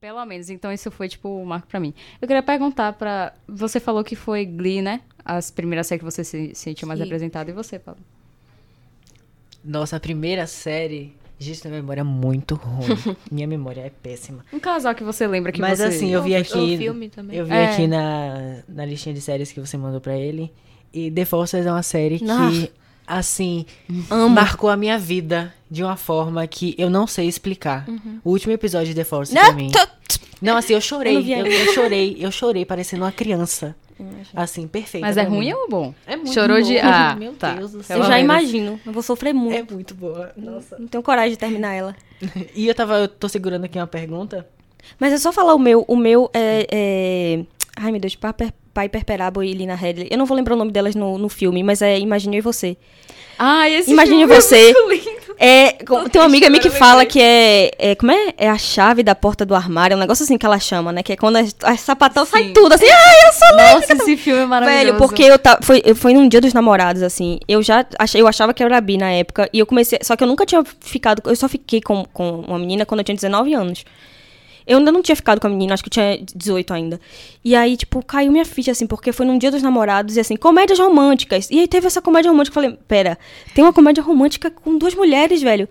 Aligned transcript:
Pelo 0.00 0.24
menos, 0.24 0.48
então 0.48 0.72
isso 0.72 0.90
foi 0.92 1.08
tipo 1.08 1.28
um 1.28 1.44
marco 1.44 1.66
pra 1.66 1.80
mim. 1.80 1.92
Eu 2.20 2.28
queria 2.28 2.42
perguntar 2.42 2.92
pra. 2.92 3.34
Você 3.48 3.80
falou 3.80 4.04
que 4.04 4.14
foi 4.14 4.44
Glee, 4.46 4.80
né? 4.80 5.00
As 5.24 5.50
primeiras 5.50 5.86
séries 5.88 6.00
que 6.00 6.04
você 6.10 6.22
se 6.22 6.54
sentiu 6.54 6.86
mais 6.86 6.98
Sim. 6.98 7.04
representado. 7.04 7.50
E 7.50 7.52
você, 7.52 7.78
Paulo? 7.78 8.00
Nossa, 9.64 9.96
a 9.96 10.00
primeira 10.00 10.46
série. 10.46 11.16
Gente, 11.40 11.66
minha 11.68 11.80
memória 11.80 12.00
é 12.00 12.04
muito 12.04 12.54
ruim. 12.54 13.16
minha 13.30 13.46
memória 13.46 13.80
é 13.82 13.90
péssima. 13.90 14.44
Um 14.52 14.58
casal 14.60 14.94
que 14.94 15.02
você 15.04 15.26
lembra 15.26 15.50
que 15.52 15.60
Mas 15.60 15.78
você. 15.78 15.84
assim, 15.84 16.10
eu 16.12 16.22
vi 16.22 16.34
Ou- 16.34 16.40
aqui. 16.40 16.58
ou 16.58 16.78
filme 16.78 17.08
também. 17.08 17.36
Eu 17.36 17.44
vi 17.44 17.52
É. 17.52 17.70
aqui 17.72 17.86
na, 17.88 18.62
na 18.68 18.84
listinha 18.84 19.14
de 19.14 19.20
séries 19.20 19.50
que 19.52 19.60
você 19.60 19.76
mandou 19.76 20.00
pra 20.00 20.16
ele. 20.16 20.52
E 20.92 21.10
The 21.10 21.24
Forces 21.24 21.66
é 21.66 21.70
uma 21.70 21.82
série 21.82 22.18
que, 22.20 22.24
assim, 23.08 23.64
Amo. 24.10 24.28
marcou 24.28 24.68
a 24.70 24.76
minha 24.76 24.98
vida 24.98 25.52
de 25.70 25.82
uma 25.82 25.96
forma 25.96 26.46
que 26.46 26.74
eu 26.78 26.88
não 26.90 27.06
sei 27.06 27.26
explicar. 27.26 27.88
Uhum. 27.88 28.20
O 28.24 28.30
último 28.30 28.52
episódio 28.52 28.88
de 28.88 28.94
The 28.94 29.04
Forces 29.04 29.34
Não, 29.34 29.42
pra 29.44 29.52
mim. 29.52 29.70
tô- 29.70 29.86
Não, 30.40 30.56
assim, 30.56 30.74
eu 30.74 30.80
chorei. 30.80 31.16
Eu 31.16 31.38
Eu, 31.38 31.46
eu 31.46 31.72
chorei, 31.74 32.16
eu 32.20 32.30
chorei 32.30 32.64
parecendo 32.64 33.04
uma 33.04 33.12
criança. 33.12 33.74
Assim, 34.32 34.68
perfeita. 34.68 35.04
Mas 35.04 35.16
é 35.16 35.24
ruim 35.24 35.52
ou 35.52 35.68
bom? 35.68 35.92
É 36.06 36.14
muito 36.14 36.32
Chorou 36.32 36.62
de. 36.62 36.74
bom. 36.74 36.80
Ah, 36.84 37.16
Meu 37.18 37.32
tá. 37.32 37.54
Deus 37.54 37.72
do 37.72 37.78
Eu 37.78 37.82
céu. 37.82 37.96
Pelo 37.96 38.08
já 38.08 38.14
menos. 38.16 38.24
imagino. 38.24 38.80
Eu 38.86 38.92
vou 38.92 39.02
sofrer 39.02 39.32
muito. 39.34 39.56
É 39.72 39.74
muito 39.74 39.92
boa. 39.94 40.30
Nossa. 40.36 40.78
Não 40.78 40.86
tenho 40.86 41.02
coragem 41.02 41.30
de 41.32 41.36
terminar 41.38 41.74
ela. 41.74 41.96
E 42.54 42.68
eu 42.68 42.74
tava, 42.76 42.98
eu 42.98 43.08
tô 43.08 43.28
segurando 43.28 43.64
aqui 43.64 43.76
uma 43.76 43.86
pergunta. 43.88 44.46
Mas 45.00 45.12
é 45.12 45.18
só 45.18 45.32
falar 45.32 45.54
o 45.54 45.58
meu. 45.58 45.84
O 45.88 45.96
meu 45.96 46.30
é. 46.32 46.66
é... 46.70 47.44
Ai, 47.76 47.90
meu 47.90 48.00
Deus, 48.00 48.16
Piper 48.82 49.04
Perabo 49.04 49.42
e 49.42 49.52
Lina 49.52 49.74
Headley. 49.74 50.08
Eu 50.10 50.18
não 50.18 50.26
vou 50.26 50.36
lembrar 50.36 50.54
o 50.54 50.58
nome 50.58 50.70
delas 50.70 50.94
no, 50.94 51.18
no 51.18 51.28
filme, 51.28 51.62
mas 51.62 51.82
é 51.82 51.98
Imagine 51.98 52.40
Você. 52.40 52.76
Ah, 53.38 53.70
esse 53.70 53.92
Imagine 53.92 54.18
filme 54.18 54.32
é 54.32 54.40
você. 54.40 54.72
muito 54.72 55.08
lindo. 55.08 55.28
É, 55.38 55.70
tem 56.10 56.20
uma 56.20 56.24
amiga 56.24 56.50
minha 56.50 56.60
que 56.60 56.70
fala 56.70 57.06
que 57.06 57.20
é, 57.20 57.70
é. 57.78 57.94
Como 57.94 58.10
é? 58.10 58.34
É 58.36 58.48
a 58.50 58.58
chave 58.58 59.04
da 59.04 59.14
porta 59.14 59.46
do 59.46 59.54
armário. 59.54 59.94
É 59.94 59.96
um 59.96 60.00
negócio 60.00 60.24
assim 60.24 60.36
que 60.36 60.44
ela 60.44 60.58
chama, 60.58 60.92
né? 60.92 61.04
Que 61.04 61.12
é 61.12 61.16
quando 61.16 61.36
a, 61.36 61.44
a 61.62 61.76
sapatão 61.76 62.24
sai 62.24 62.46
Sim. 62.46 62.52
tudo 62.52 62.72
assim. 62.74 62.86
Ai, 62.86 63.28
eu 63.28 63.32
sou 63.32 63.56
Nossa, 63.56 63.92
esse 63.92 64.16
filme 64.16 64.42
é 64.42 64.46
maravilhoso. 64.46 64.86
Velho, 64.86 64.98
porque 64.98 65.22
eu 65.22 65.38
tava. 65.38 65.60
Foi, 65.62 65.80
foi 65.94 66.14
num 66.14 66.28
dia 66.28 66.40
dos 66.40 66.52
namorados, 66.52 67.02
assim. 67.02 67.38
Eu 67.46 67.62
já 67.62 67.86
achei, 67.96 68.20
eu 68.20 68.26
achava 68.26 68.52
que 68.52 68.60
era 68.60 68.80
bi 68.80 68.96
na 68.96 69.12
época. 69.12 69.48
E 69.52 69.60
eu 69.60 69.66
comecei. 69.66 70.00
Só 70.02 70.16
que 70.16 70.24
eu 70.24 70.28
nunca 70.28 70.44
tinha 70.44 70.64
ficado. 70.80 71.22
Eu 71.24 71.36
só 71.36 71.48
fiquei 71.48 71.80
com, 71.80 72.04
com 72.12 72.40
uma 72.40 72.58
menina 72.58 72.84
quando 72.84 72.98
eu 73.00 73.04
tinha 73.04 73.14
19 73.14 73.54
anos. 73.54 73.84
Eu 74.68 74.78
ainda 74.78 74.92
não 74.92 75.00
tinha 75.00 75.16
ficado 75.16 75.40
com 75.40 75.46
a 75.46 75.50
menina, 75.50 75.72
acho 75.72 75.82
que 75.82 75.88
eu 75.88 75.92
tinha 75.92 76.18
18 76.36 76.74
ainda. 76.74 77.00
E 77.42 77.56
aí, 77.56 77.76
tipo, 77.76 78.04
caiu 78.04 78.30
minha 78.30 78.44
ficha, 78.44 78.70
assim, 78.70 78.86
porque 78.86 79.10
foi 79.12 79.24
num 79.24 79.38
dia 79.38 79.50
dos 79.50 79.62
namorados 79.62 80.16
e 80.16 80.20
assim, 80.20 80.36
comédias 80.36 80.78
românticas. 80.78 81.48
E 81.50 81.58
aí 81.60 81.66
teve 81.66 81.86
essa 81.86 82.02
comédia 82.02 82.30
romântica. 82.30 82.58
Eu 82.58 82.62
falei, 82.62 82.78
pera, 82.86 83.18
tem 83.54 83.64
uma 83.64 83.72
comédia 83.72 84.02
romântica 84.02 84.50
com 84.50 84.76
duas 84.76 84.94
mulheres, 84.94 85.40
velho. 85.40 85.66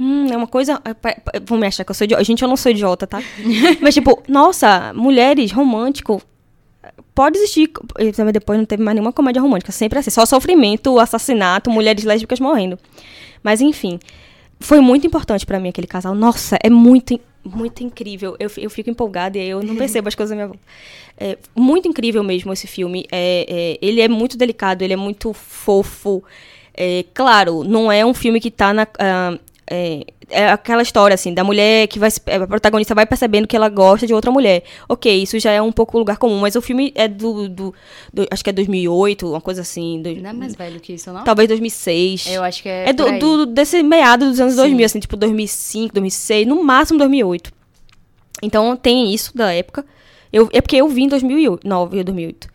Hum, 0.00 0.28
é 0.32 0.36
uma 0.36 0.46
coisa. 0.46 0.80
é, 0.84 1.40
Vão 1.44 1.58
me 1.58 1.66
achar 1.66 1.84
que 1.84 1.90
eu 1.90 1.94
sou 1.94 2.04
idiota. 2.04 2.24
Gente, 2.24 2.42
eu 2.42 2.48
não 2.48 2.56
sou 2.56 2.72
idiota, 2.72 3.06
tá? 3.06 3.22
Mas, 3.82 3.92
tipo, 3.94 4.22
nossa, 4.26 4.92
mulheres, 4.94 5.52
romântico. 5.52 6.22
Pode 7.14 7.36
existir. 7.36 7.70
E 7.98 8.12
também 8.12 8.32
depois 8.32 8.58
não 8.58 8.64
teve 8.64 8.82
mais 8.82 8.94
nenhuma 8.94 9.12
comédia 9.12 9.42
romântica. 9.42 9.72
Sempre 9.72 9.98
assim. 9.98 10.10
Só 10.10 10.24
sofrimento, 10.24 10.98
assassinato, 10.98 11.70
mulheres 11.70 12.04
lésbicas 12.04 12.40
morrendo. 12.40 12.78
Mas 13.42 13.60
enfim. 13.60 13.98
Foi 14.60 14.80
muito 14.80 15.06
importante 15.06 15.46
pra 15.46 15.60
mim 15.60 15.68
aquele 15.68 15.86
casal. 15.86 16.14
Nossa, 16.14 16.58
é 16.62 16.68
muito, 16.70 17.18
muito 17.48 17.82
incrível. 17.82 18.36
Eu, 18.38 18.50
eu 18.56 18.70
fico 18.70 18.90
empolgada 18.90 19.38
e 19.38 19.48
eu 19.48 19.62
não 19.62 19.76
percebo 19.76 20.08
as 20.08 20.14
coisas 20.14 20.30
da 20.30 20.36
minha 20.36 20.48
volta. 20.48 20.62
É 21.16 21.36
muito 21.54 21.88
incrível 21.88 22.22
mesmo 22.22 22.52
esse 22.52 22.66
filme. 22.66 23.06
É, 23.10 23.46
é, 23.48 23.78
ele 23.86 24.00
é 24.00 24.08
muito 24.08 24.36
delicado, 24.36 24.82
ele 24.82 24.92
é 24.92 24.96
muito 24.96 25.32
fofo. 25.32 26.22
É, 26.74 27.04
claro, 27.12 27.64
não 27.64 27.90
é 27.90 28.06
um 28.06 28.14
filme 28.14 28.40
que 28.40 28.50
tá 28.50 28.72
na. 28.72 28.86
ah, 28.98 29.38
é, 29.70 30.04
é 30.30 30.48
aquela 30.50 30.82
história, 30.82 31.14
assim, 31.14 31.32
da 31.34 31.42
mulher 31.44 31.86
que 31.88 31.98
vai. 31.98 32.10
se- 32.10 32.20
A 32.30 32.46
protagonista 32.46 32.94
vai 32.94 33.06
percebendo 33.06 33.46
que 33.46 33.54
ela 33.56 33.68
gosta 33.68 34.06
de 34.06 34.14
outra 34.14 34.30
mulher. 34.30 34.62
Ok, 34.88 35.22
isso 35.22 35.38
já 35.38 35.50
é 35.52 35.60
um 35.62 35.72
pouco 35.72 35.98
lugar 35.98 36.16
comum, 36.18 36.38
mas 36.40 36.54
o 36.56 36.62
filme 36.62 36.92
é 36.94 37.06
do. 37.08 37.48
do- 37.48 37.74
do- 38.12 38.26
acho 38.30 38.42
que 38.44 38.50
é 38.50 38.52
2008, 38.52 39.28
uma 39.30 39.40
coisa 39.40 39.60
assim. 39.62 40.00
do- 40.02 40.14
Não 40.14 40.30
é 40.30 40.32
mais 40.32 40.54
velho 40.54 40.80
que 40.80 40.92
isso, 40.94 41.12
não? 41.12 41.24
Talvez 41.24 41.48
2006. 41.48 42.26
Eu 42.28 42.42
acho 42.42 42.62
que 42.62 42.68
é. 42.68 42.88
É 42.90 42.92
do, 42.92 43.18
do- 43.18 43.46
desse 43.46 43.82
meado 43.82 44.26
dos 44.28 44.40
anos 44.40 44.54
Sim. 44.54 44.60
2000, 44.60 44.86
assim, 44.86 45.00
tipo 45.00 45.16
2005, 45.16 45.92
2006, 45.94 46.46
no 46.46 46.62
máximo 46.62 46.98
2008. 46.98 47.52
Então 48.42 48.76
tem 48.76 49.12
isso 49.12 49.36
da 49.36 49.52
época. 49.52 49.84
Eu, 50.32 50.48
é 50.52 50.60
porque 50.60 50.76
eu 50.76 50.88
vi 50.88 51.02
em 51.04 51.08
2009 51.08 51.98
e 51.98 52.04
2008. 52.04 52.48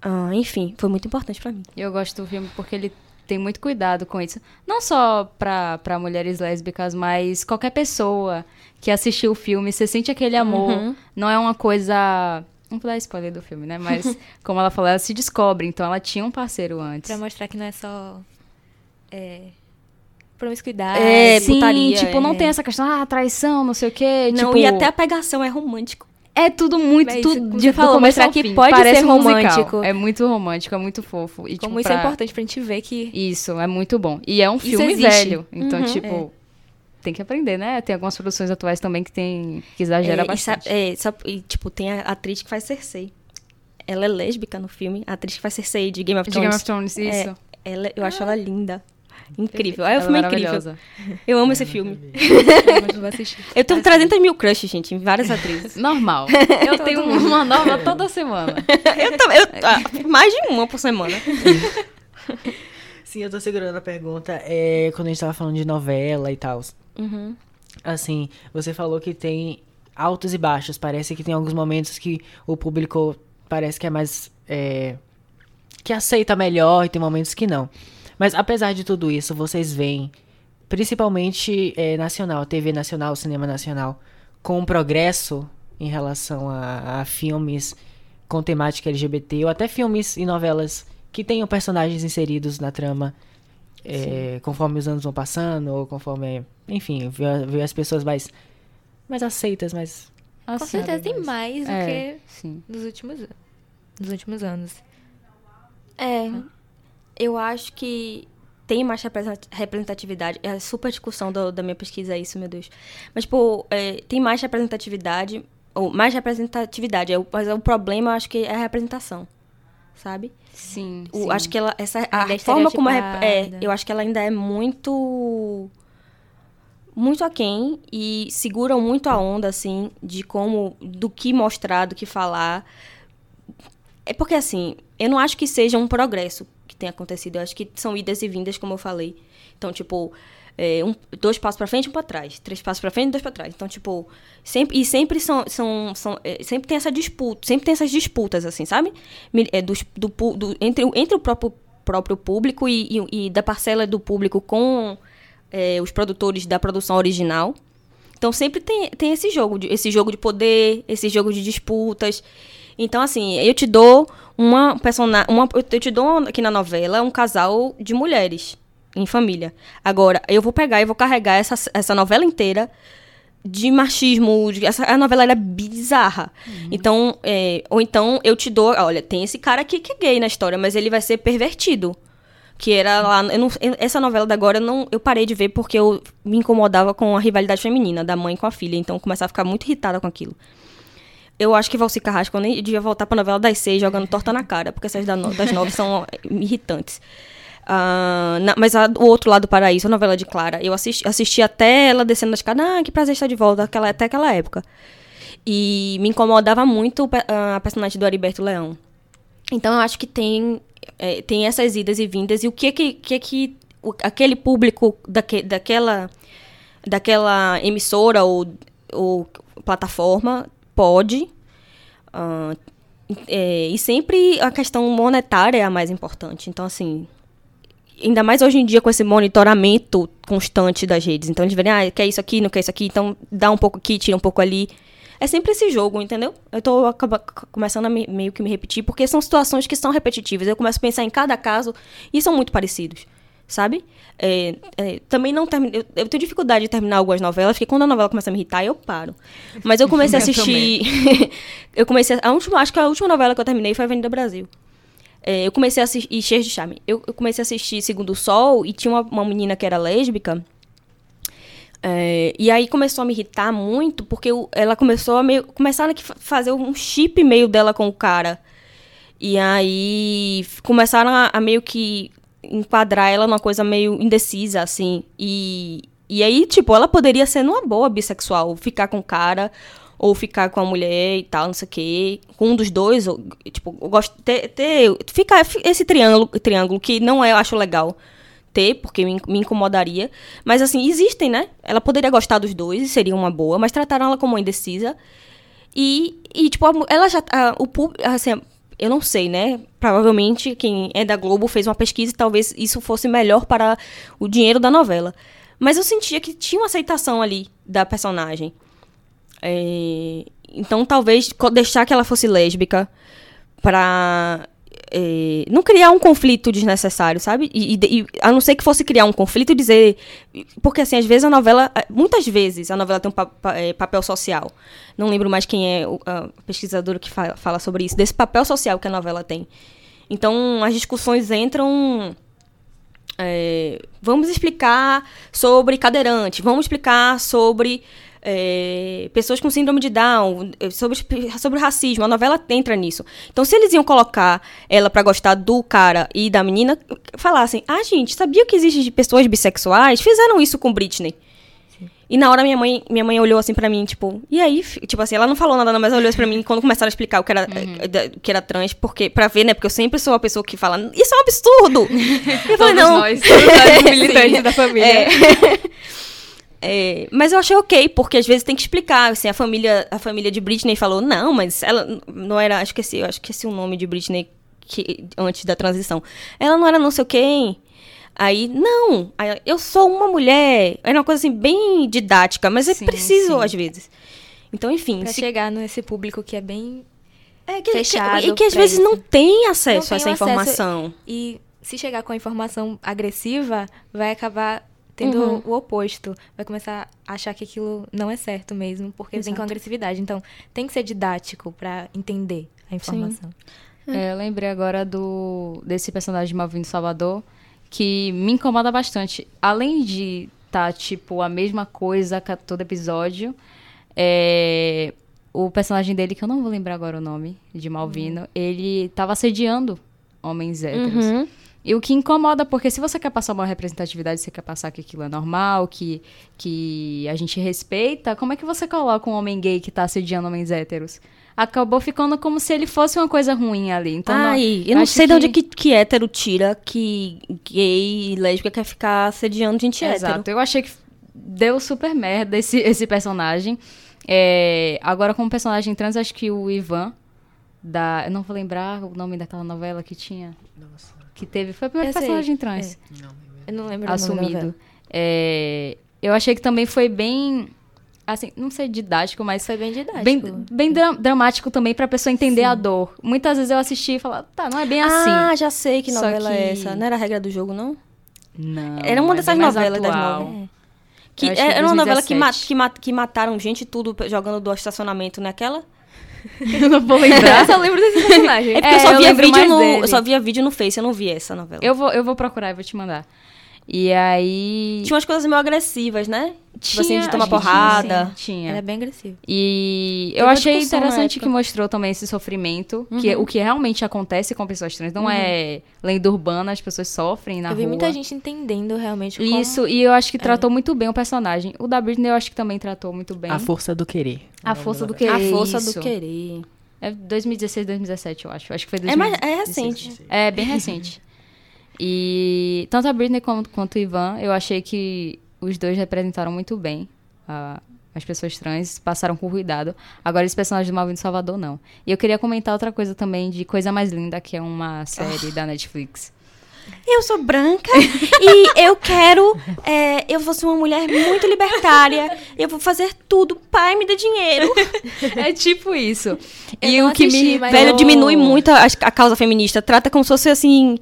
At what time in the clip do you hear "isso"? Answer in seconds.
4.20-4.40, 31.80-31.88, 33.12-33.58, 34.56-34.66, 47.22-47.36, 79.10-79.34, 112.18-112.38, 232.06-232.20, 232.60-232.70, 302.56-302.80, 327.84-327.96, 350.40-350.58, 360.94-361.14, 388.78-388.82, 499.40-499.68, 505.58-505.74, 535.74-536.10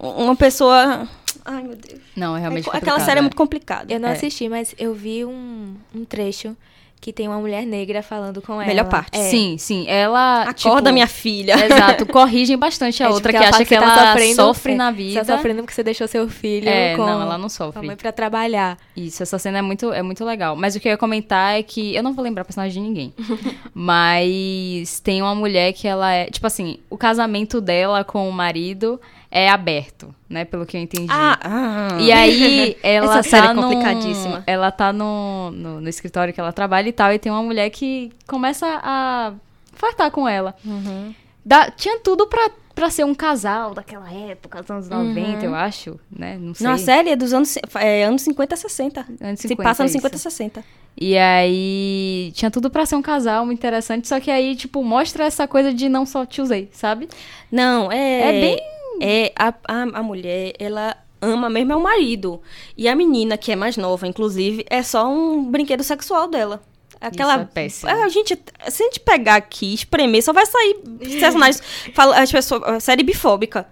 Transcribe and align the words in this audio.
Uma 0.00 0.34
pessoa. 0.36 1.06
Ai, 1.44 1.62
meu 1.62 1.76
Deus. 1.76 2.00
Não, 2.16 2.36
é 2.36 2.40
realmente 2.40 2.68
Aquela 2.68 2.80
complicado, 2.80 3.04
série 3.04 3.18
é 3.18 3.20
é. 3.20 3.22
muito 3.22 3.36
complicada. 3.36 3.92
Eu 3.92 4.00
não 4.00 4.08
É. 4.08 4.12
assisti, 4.12 4.48
mas 4.48 4.74
eu 4.78 4.94
vi 4.94 5.24
um, 5.24 5.74
um 5.94 6.04
trecho 6.04 6.56
que 7.00 7.14
tem 7.14 7.26
uma 7.26 7.38
mulher 7.38 7.64
negra 7.64 8.02
falando 8.02 8.42
com 8.42 8.54
ela. 8.54 8.66
Melhor 8.66 8.84
parte. 8.86 9.18
É. 9.18 9.22
Sim, 9.30 9.56
sim. 9.56 9.86
Ela. 9.88 10.42
Acorda, 10.42 10.82
tipo, 10.82 10.92
minha 10.92 11.06
filha. 11.06 11.54
Exato, 11.64 12.04
corrigem 12.04 12.58
bastante 12.58 13.02
a 13.02 13.06
É, 13.06 13.08
tipo, 13.08 13.14
outra 13.14 13.32
que 13.32 13.38
ela 13.38 13.48
acha 13.48 13.58
que 13.64 13.68
você 13.70 13.74
ela 13.74 13.86
tá 13.94 14.06
sofrendo, 14.12 14.34
sofre 14.36 14.72
é, 14.72 14.76
na 14.76 14.90
Você 14.90 14.96
vida. 14.96 15.24
tá 15.24 15.36
sofrendo 15.36 15.62
porque 15.62 15.72
você 15.74 15.82
deixou 15.82 16.06
seu 16.06 16.28
filho 16.28 16.68
É, 16.68 16.94
com, 16.96 17.06
não, 17.06 17.22
ela 17.22 17.38
não 17.38 17.40
com 17.40 17.46
a 17.46 17.48
sofre. 17.48 17.86
mãe 17.86 17.96
pra 17.96 18.12
trabalhar. 18.12 18.76
Isso, 18.94 19.22
essa 19.22 19.38
cena 19.38 19.58
é 19.58 19.62
muito, 19.62 19.90
é 19.94 20.02
muito 20.02 20.22
legal. 20.26 20.54
Mas 20.56 20.76
o 20.76 20.80
que 20.80 20.88
eu 20.88 20.92
ia 20.92 20.98
comentar 20.98 21.58
é 21.58 21.62
que. 21.62 21.94
Eu 21.94 22.02
não 22.02 22.12
vou 22.12 22.22
lembrar 22.22 22.42
a 22.42 22.44
personagem 22.44 22.82
de 22.82 22.86
ninguém. 22.86 23.14
mas 23.72 25.00
tem 25.00 25.22
uma 25.22 25.34
mulher 25.34 25.72
que 25.72 25.88
ela 25.88 26.12
é. 26.12 26.26
Tipo 26.26 26.46
assim, 26.46 26.78
o 26.90 26.98
casamento 26.98 27.60
dela 27.62 28.04
com 28.04 28.28
o 28.28 28.32
marido 28.32 29.00
é 29.30 29.48
aberto, 29.48 30.14
né? 30.28 30.44
Pelo 30.44 30.66
que 30.66 30.76
eu 30.76 30.80
entendi. 30.80 31.06
Ah, 31.10 31.38
ah. 31.42 31.98
E 32.00 32.10
aí, 32.10 32.76
ela 32.82 33.18
Essa 33.18 33.28
série 33.28 33.46
tá 33.46 33.50
é 33.50 33.54
num- 33.54 33.62
complicadíssima. 33.62 34.42
Ela 34.46 34.70
tá 34.72 34.92
no, 34.92 35.50
no, 35.52 35.80
no 35.80 35.88
escritório 35.88 36.32
que 36.34 36.40
ela 36.40 36.52
trabalha 36.52 36.88
e 36.88 36.92
tal, 36.92 37.12
e 37.12 37.18
tem 37.18 37.30
uma 37.30 37.42
mulher 37.42 37.70
que 37.70 38.10
começa 38.26 38.66
a 38.82 39.32
fartar 39.72 40.10
com 40.10 40.28
ela. 40.28 40.54
Uhum. 40.64 41.14
Dá- 41.44 41.70
tinha 41.70 41.98
tudo 42.00 42.26
pra, 42.26 42.50
pra 42.74 42.90
ser 42.90 43.04
um 43.04 43.14
casal 43.14 43.72
daquela 43.72 44.12
época, 44.12 44.60
dos 44.62 44.70
anos 44.70 44.88
90, 44.88 45.44
eu 45.46 45.54
acho, 45.54 45.98
né? 46.10 46.36
Não 46.38 46.52
sei. 46.54 46.66
Não, 46.66 46.74
a 46.74 46.78
série 46.78 47.10
é 47.10 47.16
dos 47.16 47.32
anos, 47.32 47.56
é, 47.76 48.04
anos 48.04 48.22
50 48.22 48.54
a 48.54 48.58
60. 48.58 49.00
Anos 49.20 49.40
Se 49.40 49.48
50, 49.48 49.62
passa 49.68 49.82
nos 49.84 49.90
isso. 49.92 49.98
50 49.98 50.16
a 50.16 50.18
60. 50.18 50.64
E 51.00 51.16
aí, 51.16 52.32
tinha 52.34 52.50
tudo 52.50 52.68
pra 52.68 52.84
ser 52.84 52.96
um 52.96 53.00
casal 53.02 53.46
muito 53.46 53.58
interessante, 53.58 54.06
só 54.08 54.18
que 54.20 54.30
aí, 54.30 54.54
tipo, 54.56 54.82
mostra 54.82 55.24
essa 55.24 55.46
coisa 55.48 55.72
de 55.72 55.88
não 55.88 56.04
só 56.04 56.26
te 56.26 56.42
usei, 56.42 56.68
sabe? 56.72 57.08
Não, 57.50 57.90
é. 57.90 58.28
É 58.28 58.40
bem- 58.40 58.60
É, 59.00 59.32
a, 59.36 59.48
a, 59.68 59.82
a 59.82 60.02
mulher, 60.02 60.52
ela 60.58 60.96
ama 61.20 61.50
mesmo 61.50 61.72
é 61.72 61.76
o 61.76 61.82
marido. 61.82 62.40
E 62.76 62.88
a 62.88 62.94
menina, 62.94 63.36
que 63.36 63.52
é 63.52 63.56
mais 63.56 63.76
nova, 63.76 64.06
inclusive, 64.06 64.64
é 64.68 64.82
só 64.82 65.08
um 65.08 65.44
brinquedo 65.44 65.82
sexual 65.82 66.28
dela. 66.28 66.62
Aquela. 67.00 67.34
Isso 67.34 67.42
é 67.42 67.46
péssimo. 67.46 67.90
a 67.90 68.08
gente, 68.08 68.38
se 68.68 68.82
a 68.82 68.86
gente 68.86 69.00
pegar 69.00 69.36
aqui, 69.36 69.72
espremer, 69.72 70.22
só 70.22 70.32
vai 70.32 70.44
sair 70.44 70.74
personagens. 71.18 71.62
fala, 71.94 72.18
as 72.20 72.30
pessoas. 72.30 72.62
a 72.62 72.80
Série 72.80 73.02
bifóbica. 73.02 73.66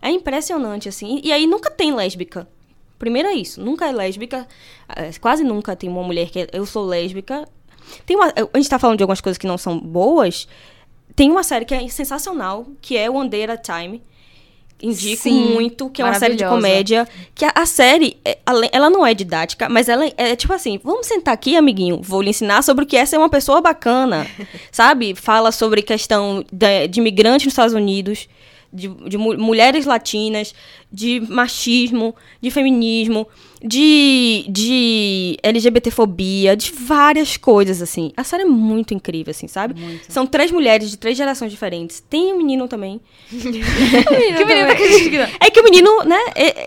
É 0.00 0.10
impressionante, 0.10 0.88
assim. 0.88 1.20
E 1.24 1.32
aí 1.32 1.46
nunca 1.46 1.70
tem 1.70 1.92
lésbica. 1.92 2.48
Primeiro 2.98 3.28
é 3.28 3.34
isso, 3.34 3.60
nunca 3.60 3.86
é 3.86 3.92
lésbica. 3.92 4.46
é, 4.94 5.10
Quase 5.20 5.42
nunca 5.42 5.74
tem 5.74 5.88
uma 5.88 6.02
mulher 6.02 6.30
que 6.30 6.40
é, 6.40 6.48
eu 6.52 6.64
sou 6.66 6.84
lésbica. 6.86 7.48
Tem 8.06 8.16
uma, 8.16 8.26
a 8.26 8.56
gente 8.58 8.68
tá 8.68 8.78
falando 8.78 8.98
de 8.98 9.02
algumas 9.02 9.20
coisas 9.20 9.38
que 9.38 9.46
não 9.46 9.58
são 9.58 9.78
boas. 9.78 10.46
Tem 11.16 11.30
uma 11.30 11.42
série 11.42 11.64
que 11.64 11.74
é 11.74 11.88
sensacional, 11.88 12.66
que 12.80 12.96
é 12.96 13.10
One 13.10 13.28
Day 13.28 13.44
at 13.44 13.50
a 13.50 13.56
Time. 13.56 14.02
Indico 14.80 15.22
Sim, 15.22 15.54
muito, 15.54 15.90
que 15.90 16.00
é 16.00 16.04
uma 16.04 16.14
série 16.14 16.36
de 16.36 16.44
comédia. 16.44 17.06
Que 17.34 17.44
a, 17.44 17.52
a 17.54 17.66
série, 17.66 18.16
é, 18.24 18.38
ela 18.72 18.88
não 18.88 19.04
é 19.04 19.12
didática, 19.12 19.68
mas 19.68 19.88
ela 19.88 20.08
é 20.16 20.36
tipo 20.36 20.52
assim: 20.52 20.80
vamos 20.82 21.06
sentar 21.06 21.34
aqui, 21.34 21.56
amiguinho, 21.56 22.00
vou 22.00 22.22
lhe 22.22 22.30
ensinar 22.30 22.62
sobre 22.62 22.84
o 22.84 22.86
que 22.86 22.96
é 22.96 23.04
ser 23.04 23.18
uma 23.18 23.28
pessoa 23.28 23.60
bacana. 23.60 24.26
sabe? 24.70 25.14
Fala 25.16 25.50
sobre 25.50 25.82
questão 25.82 26.44
de, 26.52 26.88
de 26.88 27.00
imigrantes 27.00 27.46
nos 27.46 27.52
Estados 27.52 27.74
Unidos, 27.74 28.28
de, 28.72 28.88
de 28.88 29.16
mu- 29.18 29.36
mulheres 29.38 29.86
latinas, 29.86 30.54
de 30.92 31.20
machismo, 31.28 32.14
de 32.40 32.50
feminismo, 32.50 33.26
de, 33.62 34.44
de 34.48 35.36
LGBTfobia, 35.42 36.56
de 36.56 36.70
várias 36.72 37.36
coisas, 37.36 37.82
assim. 37.82 38.12
A 38.16 38.22
série 38.24 38.42
é 38.44 38.46
muito 38.46 38.94
incrível, 38.94 39.30
assim, 39.30 39.48
sabe? 39.48 39.74
São 40.08 40.26
três 40.26 40.50
mulheres 40.50 40.90
de 40.90 40.96
três 40.96 41.16
gerações 41.16 41.50
diferentes. 41.50 42.00
Tem 42.08 42.32
um 42.32 42.38
menino 42.38 42.68
também. 42.68 43.00
que 43.30 44.44
menina 44.44 44.74
que 44.74 45.18
não. 45.18 45.26
É 45.40 45.50
que 45.50 45.60
o 45.60 45.64
menino, 45.64 46.04
né, 46.04 46.18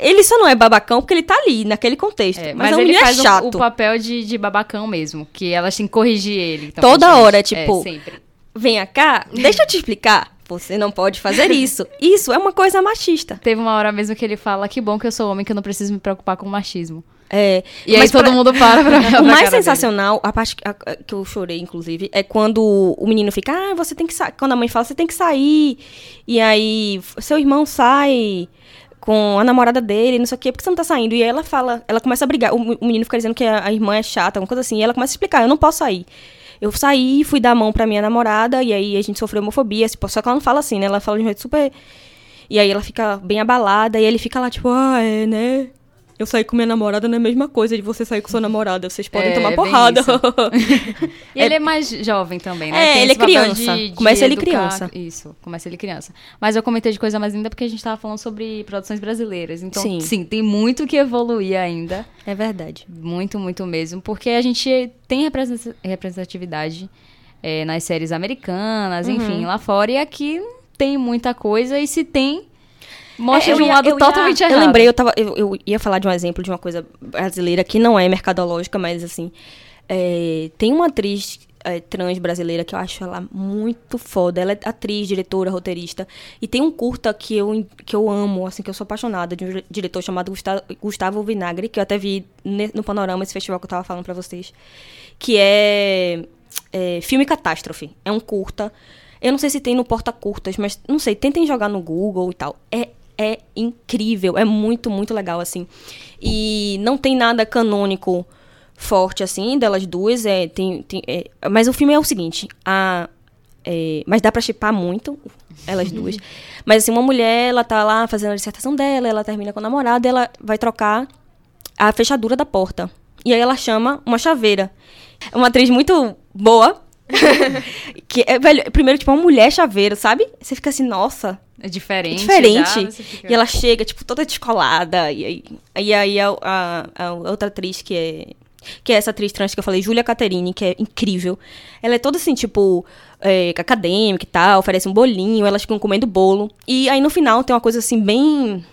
ele 0.01 0.23
só 0.23 0.37
não 0.37 0.47
é 0.47 0.55
babacão 0.55 1.01
porque 1.01 1.13
ele 1.13 1.23
tá 1.23 1.35
ali, 1.35 1.65
naquele 1.65 1.95
contexto. 1.95 2.39
É, 2.41 2.53
mas 2.53 2.71
mas 2.71 2.71
é 2.73 2.75
um 2.75 2.79
ele 2.79 2.87
menino 2.89 3.05
faz 3.05 3.19
o- 3.19 3.23
chato. 3.23 3.55
o, 3.55 3.59
papel 3.59 3.97
de, 3.97 4.23
de 4.25 4.37
babacão 4.37 4.87
mesmo, 4.87 5.27
que 5.31 5.51
elas 5.51 5.75
têm 5.75 5.87
que 5.87 5.91
corrigir 5.93 6.37
ele. 6.37 6.67
então, 6.67 6.81
Toda 6.81 7.15
hora, 7.17 7.41
tipo, 7.43 7.79
É, 7.79 7.83
sempre. 7.83 8.13
Venha 8.53 8.85
cá, 8.85 9.25
deixa 9.33 9.63
eu 9.63 9.67
te 9.67 9.77
explicar. 9.77 10.35
Você 10.59 10.77
não 10.77 10.91
pode 10.91 11.19
fazer 11.19 11.49
isso. 11.51 11.85
Isso 12.01 12.31
é 12.31 12.37
uma 12.37 12.51
coisa 12.51 12.81
machista. 12.81 13.39
Teve 13.43 13.59
uma 13.61 13.75
hora 13.75 13.91
mesmo 13.91 14.15
que 14.15 14.23
ele 14.25 14.37
fala, 14.37 14.67
que 14.67 14.79
bom 14.81 14.97
que 14.99 15.07
eu 15.07 15.11
sou 15.11 15.31
homem, 15.31 15.45
que 15.45 15.51
eu 15.51 15.55
não 15.55 15.63
preciso 15.63 15.93
me 15.93 15.99
preocupar 15.99 16.37
com 16.37 16.47
machismo. 16.47 17.03
É, 17.33 17.63
E 17.87 17.95
aí 17.95 18.09
todo 18.09 18.23
pra- 18.25 18.31
mundo 18.33 18.53
para 18.53 18.83
pra 18.83 18.99
O 19.21 19.23
mais 19.23 19.39
cara 19.39 19.49
dele. 19.51 19.63
sensacional, 19.63 20.19
a 20.21 20.33
parte 20.33 20.53
que- 20.55 20.67
a- 20.67 20.73
que 20.95 21.13
eu 21.13 21.23
chorei, 21.23 21.59
inclusive, 21.59 22.09
é 22.11 22.21
quando 22.23 22.61
o 22.97 23.07
menino 23.07 23.31
fica, 23.31 23.53
ah, 23.53 23.73
você 23.73 23.95
tem 23.95 24.05
que 24.05 24.13
sair. 24.13 24.33
Quando 24.37 24.51
a 24.51 24.55
mãe 24.57 24.67
fala, 24.67 24.83
você 24.83 24.93
tem 24.93 25.07
que 25.07 25.13
sair. 25.13 25.77
E 26.27 26.41
aí, 26.41 26.99
seu 27.19 27.39
irmão 27.39 27.65
sai 27.65 28.49
com 28.99 29.39
a 29.39 29.43
namorada 29.45 29.79
dele, 29.81 30.19
não 30.19 30.25
sei 30.25 30.35
o 30.35 30.39
quê, 30.39 30.51
por 30.51 30.57
que 30.57 30.63
você 30.65 30.69
não 30.69 30.75
tá 30.77 30.83
saindo? 30.83 31.15
E 31.15 31.23
aí 31.23 31.29
ela 31.29 31.41
fala, 31.43 31.81
ela 31.87 32.01
começa 32.01 32.25
a 32.25 32.27
brigar. 32.27 32.53
O, 32.53 32.57
o 32.57 32.85
menino 32.85 33.05
fica 33.05 33.17
dizendo 33.17 33.33
que 33.33 33.45
a, 33.45 33.65
a 33.65 33.71
irmã 33.71 33.95
é 33.95 34.03
chata, 34.03 34.37
alguma 34.39 34.47
coisa 34.47 34.59
assim. 34.61 34.79
E 34.79 34.83
ela 34.83 34.93
começa 34.93 35.11
a 35.11 35.15
explicar, 35.15 35.41
eu 35.41 35.47
não 35.47 35.57
posso 35.57 35.77
sair. 35.79 36.05
Eu 36.61 36.71
saí, 36.71 37.23
fui 37.23 37.39
dar 37.39 37.51
a 37.51 37.55
mão 37.55 37.73
pra 37.73 37.87
minha 37.87 38.01
namorada, 38.01 38.63
e 38.63 38.71
aí 38.71 38.95
a 38.95 39.01
gente 39.01 39.19
sofreu 39.19 39.41
homofobia. 39.41 39.89
tipo, 39.89 40.07
Só 40.07 40.21
que 40.21 40.27
ela 40.27 40.35
não 40.35 40.41
fala 40.41 40.59
assim, 40.59 40.79
né? 40.79 40.85
Ela 40.85 40.99
fala 40.99 41.17
de 41.17 41.23
um 41.23 41.25
jeito 41.25 41.41
super. 41.41 41.71
E 42.49 42.59
aí 42.59 42.69
ela 42.69 42.81
fica 42.81 43.17
bem 43.17 43.39
abalada, 43.39 43.99
e 43.99 44.05
ele 44.05 44.17
fica 44.19 44.39
lá, 44.39 44.49
tipo, 44.49 44.69
ah, 44.69 45.01
é, 45.01 45.25
né? 45.25 45.69
Eu 46.21 46.25
saí 46.27 46.43
com 46.43 46.55
minha 46.55 46.65
namorada 46.67 47.07
não 47.07 47.15
é 47.15 47.17
a 47.17 47.19
mesma 47.19 47.47
coisa 47.49 47.75
de 47.75 47.81
você 47.81 48.05
sair 48.05 48.21
com 48.21 48.29
sua 48.29 48.39
namorada. 48.39 48.87
Vocês 48.89 49.07
podem 49.07 49.29
É, 49.31 49.33
tomar 49.33 49.53
porrada. 49.53 50.01
E 51.35 51.41
ele 51.41 51.55
é 51.55 51.59
mais 51.59 51.89
jovem 51.89 52.39
também, 52.39 52.71
né? 52.71 52.89
É, 52.89 52.93
Tem 52.93 53.01
ele 53.03 53.11
é 53.13 53.15
criança. 53.15 53.77
Começa 53.95 54.25
ele 54.25 54.33
educar- 54.35 54.51
criança. 54.51 54.91
Isso, 54.93 55.35
começa 55.41 55.67
ele 55.69 55.77
criança. 55.77 56.13
Mas 56.39 56.55
eu 56.55 56.61
comentei 56.63 56.91
de 56.91 56.99
coisa 56.99 57.17
mais 57.19 57.33
linda 57.33 57.49
porque 57.49 57.63
a 57.63 57.67
gente 57.67 57.83
tava 57.83 57.97
falando 57.97 58.17
sobre 58.17 58.63
produções 58.65 58.99
brasileiras. 58.99 59.63
Então, 59.63 59.81
Sim. 59.81 59.99
sim, 59.99 60.23
tem 60.23 60.41
muito 60.41 60.85
que 60.85 60.97
evoluir 60.97 61.57
ainda. 61.57 62.05
é 62.25 62.35
verdade. 62.35 62.85
Muito, 62.87 63.39
muito 63.39 63.65
mesmo. 63.65 64.01
Porque 64.01 64.29
a 64.29 64.41
gente 64.41 64.91
tem 65.07 65.23
representa- 65.23 65.75
representatividade 65.83 66.89
é, 67.41 67.65
nas 67.65 67.83
séries 67.83 68.11
americanas, 68.11 69.07
Uhum. 69.07 69.15
enfim, 69.15 69.45
lá 69.45 69.57
fora. 69.57 69.91
E 69.91 69.97
aqui 69.97 70.39
não 70.39 70.51
tem 70.77 70.97
muita 70.97 71.33
coisa. 71.33 71.79
E 71.79 71.87
se 71.87 72.03
tem, 72.03 72.43
mostra 73.21 73.53
É, 73.53 73.55
de 73.55 73.61
um 73.61 73.65
ia- 73.67 73.73
lado 73.75 73.89
eu 73.89 73.93
ia- 73.93 74.05
totalmente 74.05 74.41
errado. 74.43 74.53
Eu 74.53 74.59
lembrei, 74.59 74.87
eu, 74.87 74.93
tava, 74.93 75.13
eu, 75.15 75.35
eu 75.37 75.57
ia 75.65 75.79
falar 75.79 75.99
de 75.99 76.07
um 76.07 76.11
exemplo 76.11 76.43
de 76.43 76.49
uma 76.49 76.57
coisa 76.57 76.85
brasileira 76.99 77.63
que 77.63 77.79
não 77.79 77.97
é 77.99 78.07
mercadológica, 78.09 78.77
mas 78.79 79.03
assim. 79.03 79.31
é, 79.87 80.49
tem 80.57 80.71
uma 80.73 80.87
atriz 80.87 81.39
é, 81.63 81.79
trans 81.79 82.17
brasileira, 82.17 82.63
que 82.63 82.73
eu 82.73 82.79
acho 82.79 83.03
ela 83.03 83.23
muito 83.31 83.97
foda. 83.97 84.41
Ela 84.41 84.53
é 84.53 84.59
atriz, 84.65 85.07
diretora, 85.07 85.51
roteirista. 85.51 86.07
E 86.41 86.47
tem 86.47 86.61
um 86.61 86.71
curta 86.71 87.13
que 87.13 87.35
eu, 87.37 87.67
que 87.85 87.95
eu 87.95 88.09
amo, 88.09 88.47
assim, 88.47 88.63
que 88.63 88.69
eu 88.69 88.73
sou 88.73 88.83
apaixonada, 88.85 89.35
de 89.35 89.45
um 89.45 89.61
diretor 89.69 90.01
chamado 90.01 90.31
Gustavo, 90.31 90.61
Gustavo 90.81 91.21
Vinagre, 91.23 91.69
que 91.69 91.79
eu 91.79 91.83
até 91.83 91.97
vi 91.97 92.25
no 92.73 92.83
Panorama, 92.83 93.23
esse 93.23 93.33
festival 93.33 93.59
que 93.59 93.65
eu 93.65 93.69
tava 93.69 93.83
falando 93.83 94.03
pra 94.03 94.13
vocês. 94.13 94.51
Que 95.19 95.37
é, 95.37 96.23
é 96.73 96.99
Filme 97.01 97.25
Catástrofe. 97.25 97.91
É 98.03 98.11
um 98.11 98.19
curta. 98.19 98.73
Eu 99.21 99.31
não 99.31 99.37
sei 99.37 99.51
se 99.51 99.59
tem 99.59 99.75
no 99.75 99.85
Porta 99.85 100.11
Curtas, 100.11 100.57
mas 100.57 100.79
não 100.87 100.97
sei, 100.97 101.13
tentem 101.13 101.45
jogar 101.45 101.69
no 101.69 101.79
Google 101.79 102.31
e 102.31 102.33
tal. 102.33 102.55
É, 102.71 102.87
é 103.21 103.39
incrível, 103.55 104.37
é 104.37 104.45
muito, 104.45 104.89
muito 104.89 105.13
legal, 105.13 105.39
assim. 105.39 105.67
E 106.21 106.77
não 106.81 106.97
tem 106.97 107.15
nada 107.15 107.45
canônico 107.45 108.25
forte, 108.75 109.23
assim, 109.23 109.57
delas 109.57 109.85
duas. 109.85 110.25
É, 110.25 110.47
tem, 110.47 110.81
tem, 110.83 111.01
é, 111.07 111.29
mas 111.49 111.67
o 111.67 111.73
filme 111.73 111.93
é 111.93 111.99
o 111.99 112.03
seguinte, 112.03 112.47
a, 112.65 113.09
é, 113.63 114.03
mas 114.05 114.21
dá 114.21 114.31
pra 114.31 114.41
chipar 114.41 114.73
muito, 114.73 115.17
elas 115.65 115.89
duas. 115.93 116.17
Mas 116.65 116.83
assim, 116.83 116.91
uma 116.91 117.01
mulher, 117.01 117.49
ela 117.49 117.63
tá 117.63 117.83
lá 117.83 118.07
fazendo 118.07 118.31
a 118.31 118.35
dissertação 118.35 118.75
dela, 118.75 119.07
ela 119.07 119.23
termina 119.23 119.53
com 119.53 119.59
o 119.59 119.63
namorado, 119.63 120.07
ela 120.07 120.29
vai 120.39 120.57
trocar 120.57 121.07
a 121.77 121.91
fechadura 121.91 122.35
da 122.35 122.45
porta. 122.45 122.89
E 123.25 123.33
aí 123.33 123.39
ela 123.39 123.55
chama 123.55 124.01
uma 124.05 124.17
chaveira. 124.17 124.71
É 125.31 125.37
uma 125.37 125.47
atriz 125.47 125.69
muito 125.69 126.15
boa. 126.33 126.81
que 128.07 128.23
é, 128.27 128.39
velho, 128.39 128.71
primeiro, 128.71 128.97
tipo, 128.97 129.11
uma 129.11 129.21
mulher 129.21 129.51
chaveiro, 129.51 129.95
sabe? 129.95 130.27
Você 130.41 130.55
fica 130.55 130.69
assim, 130.69 130.83
nossa, 130.87 131.39
É 131.61 131.67
diferente. 131.69 132.23
é 132.23 132.25
diferente. 132.41 132.63
já, 132.85 132.91
fica- 132.91 133.27
E 133.31 133.33
ela 133.33 133.45
chega, 133.45 133.85
tipo, 133.85 134.03
toda 134.03 134.25
descolada. 134.25 135.11
E 135.11 135.25
aí, 135.25 135.43
e 135.79 135.93
aí 135.93 136.19
a, 136.19 136.35
a- 136.41 136.85
a 136.95 137.13
outra 137.13 137.47
atriz 137.47 137.81
que 137.81 137.95
é. 137.95 138.27
Que 138.83 138.93
é 138.93 138.95
essa 138.95 139.09
atriz 139.09 139.31
trans 139.31 139.55
que 139.55 139.59
eu 139.59 139.63
falei, 139.63 139.81
Julia 139.81 140.03
Caterini, 140.03 140.53
que 140.53 140.63
é 140.63 140.75
incrível. 140.77 141.37
Ela 141.81 141.95
é 141.95 141.97
toda 141.97 142.17
assim, 142.17 142.35
tipo, 142.35 142.85
é, 143.19 143.49
acadêmica 143.57 144.23
e 144.23 144.27
tal, 144.27 144.59
oferece 144.59 144.87
um 144.87 144.93
bolinho, 144.93 145.47
elas 145.47 145.63
ficam 145.63 145.79
comendo 145.79 146.05
bolo. 146.05 146.51
E 146.67 146.87
aí 146.87 147.01
no 147.01 147.09
final 147.09 147.43
tem 147.43 147.55
uma 147.55 147.59
coisa 147.61 147.79
assim, 147.79 147.99
bem. 147.99 148.63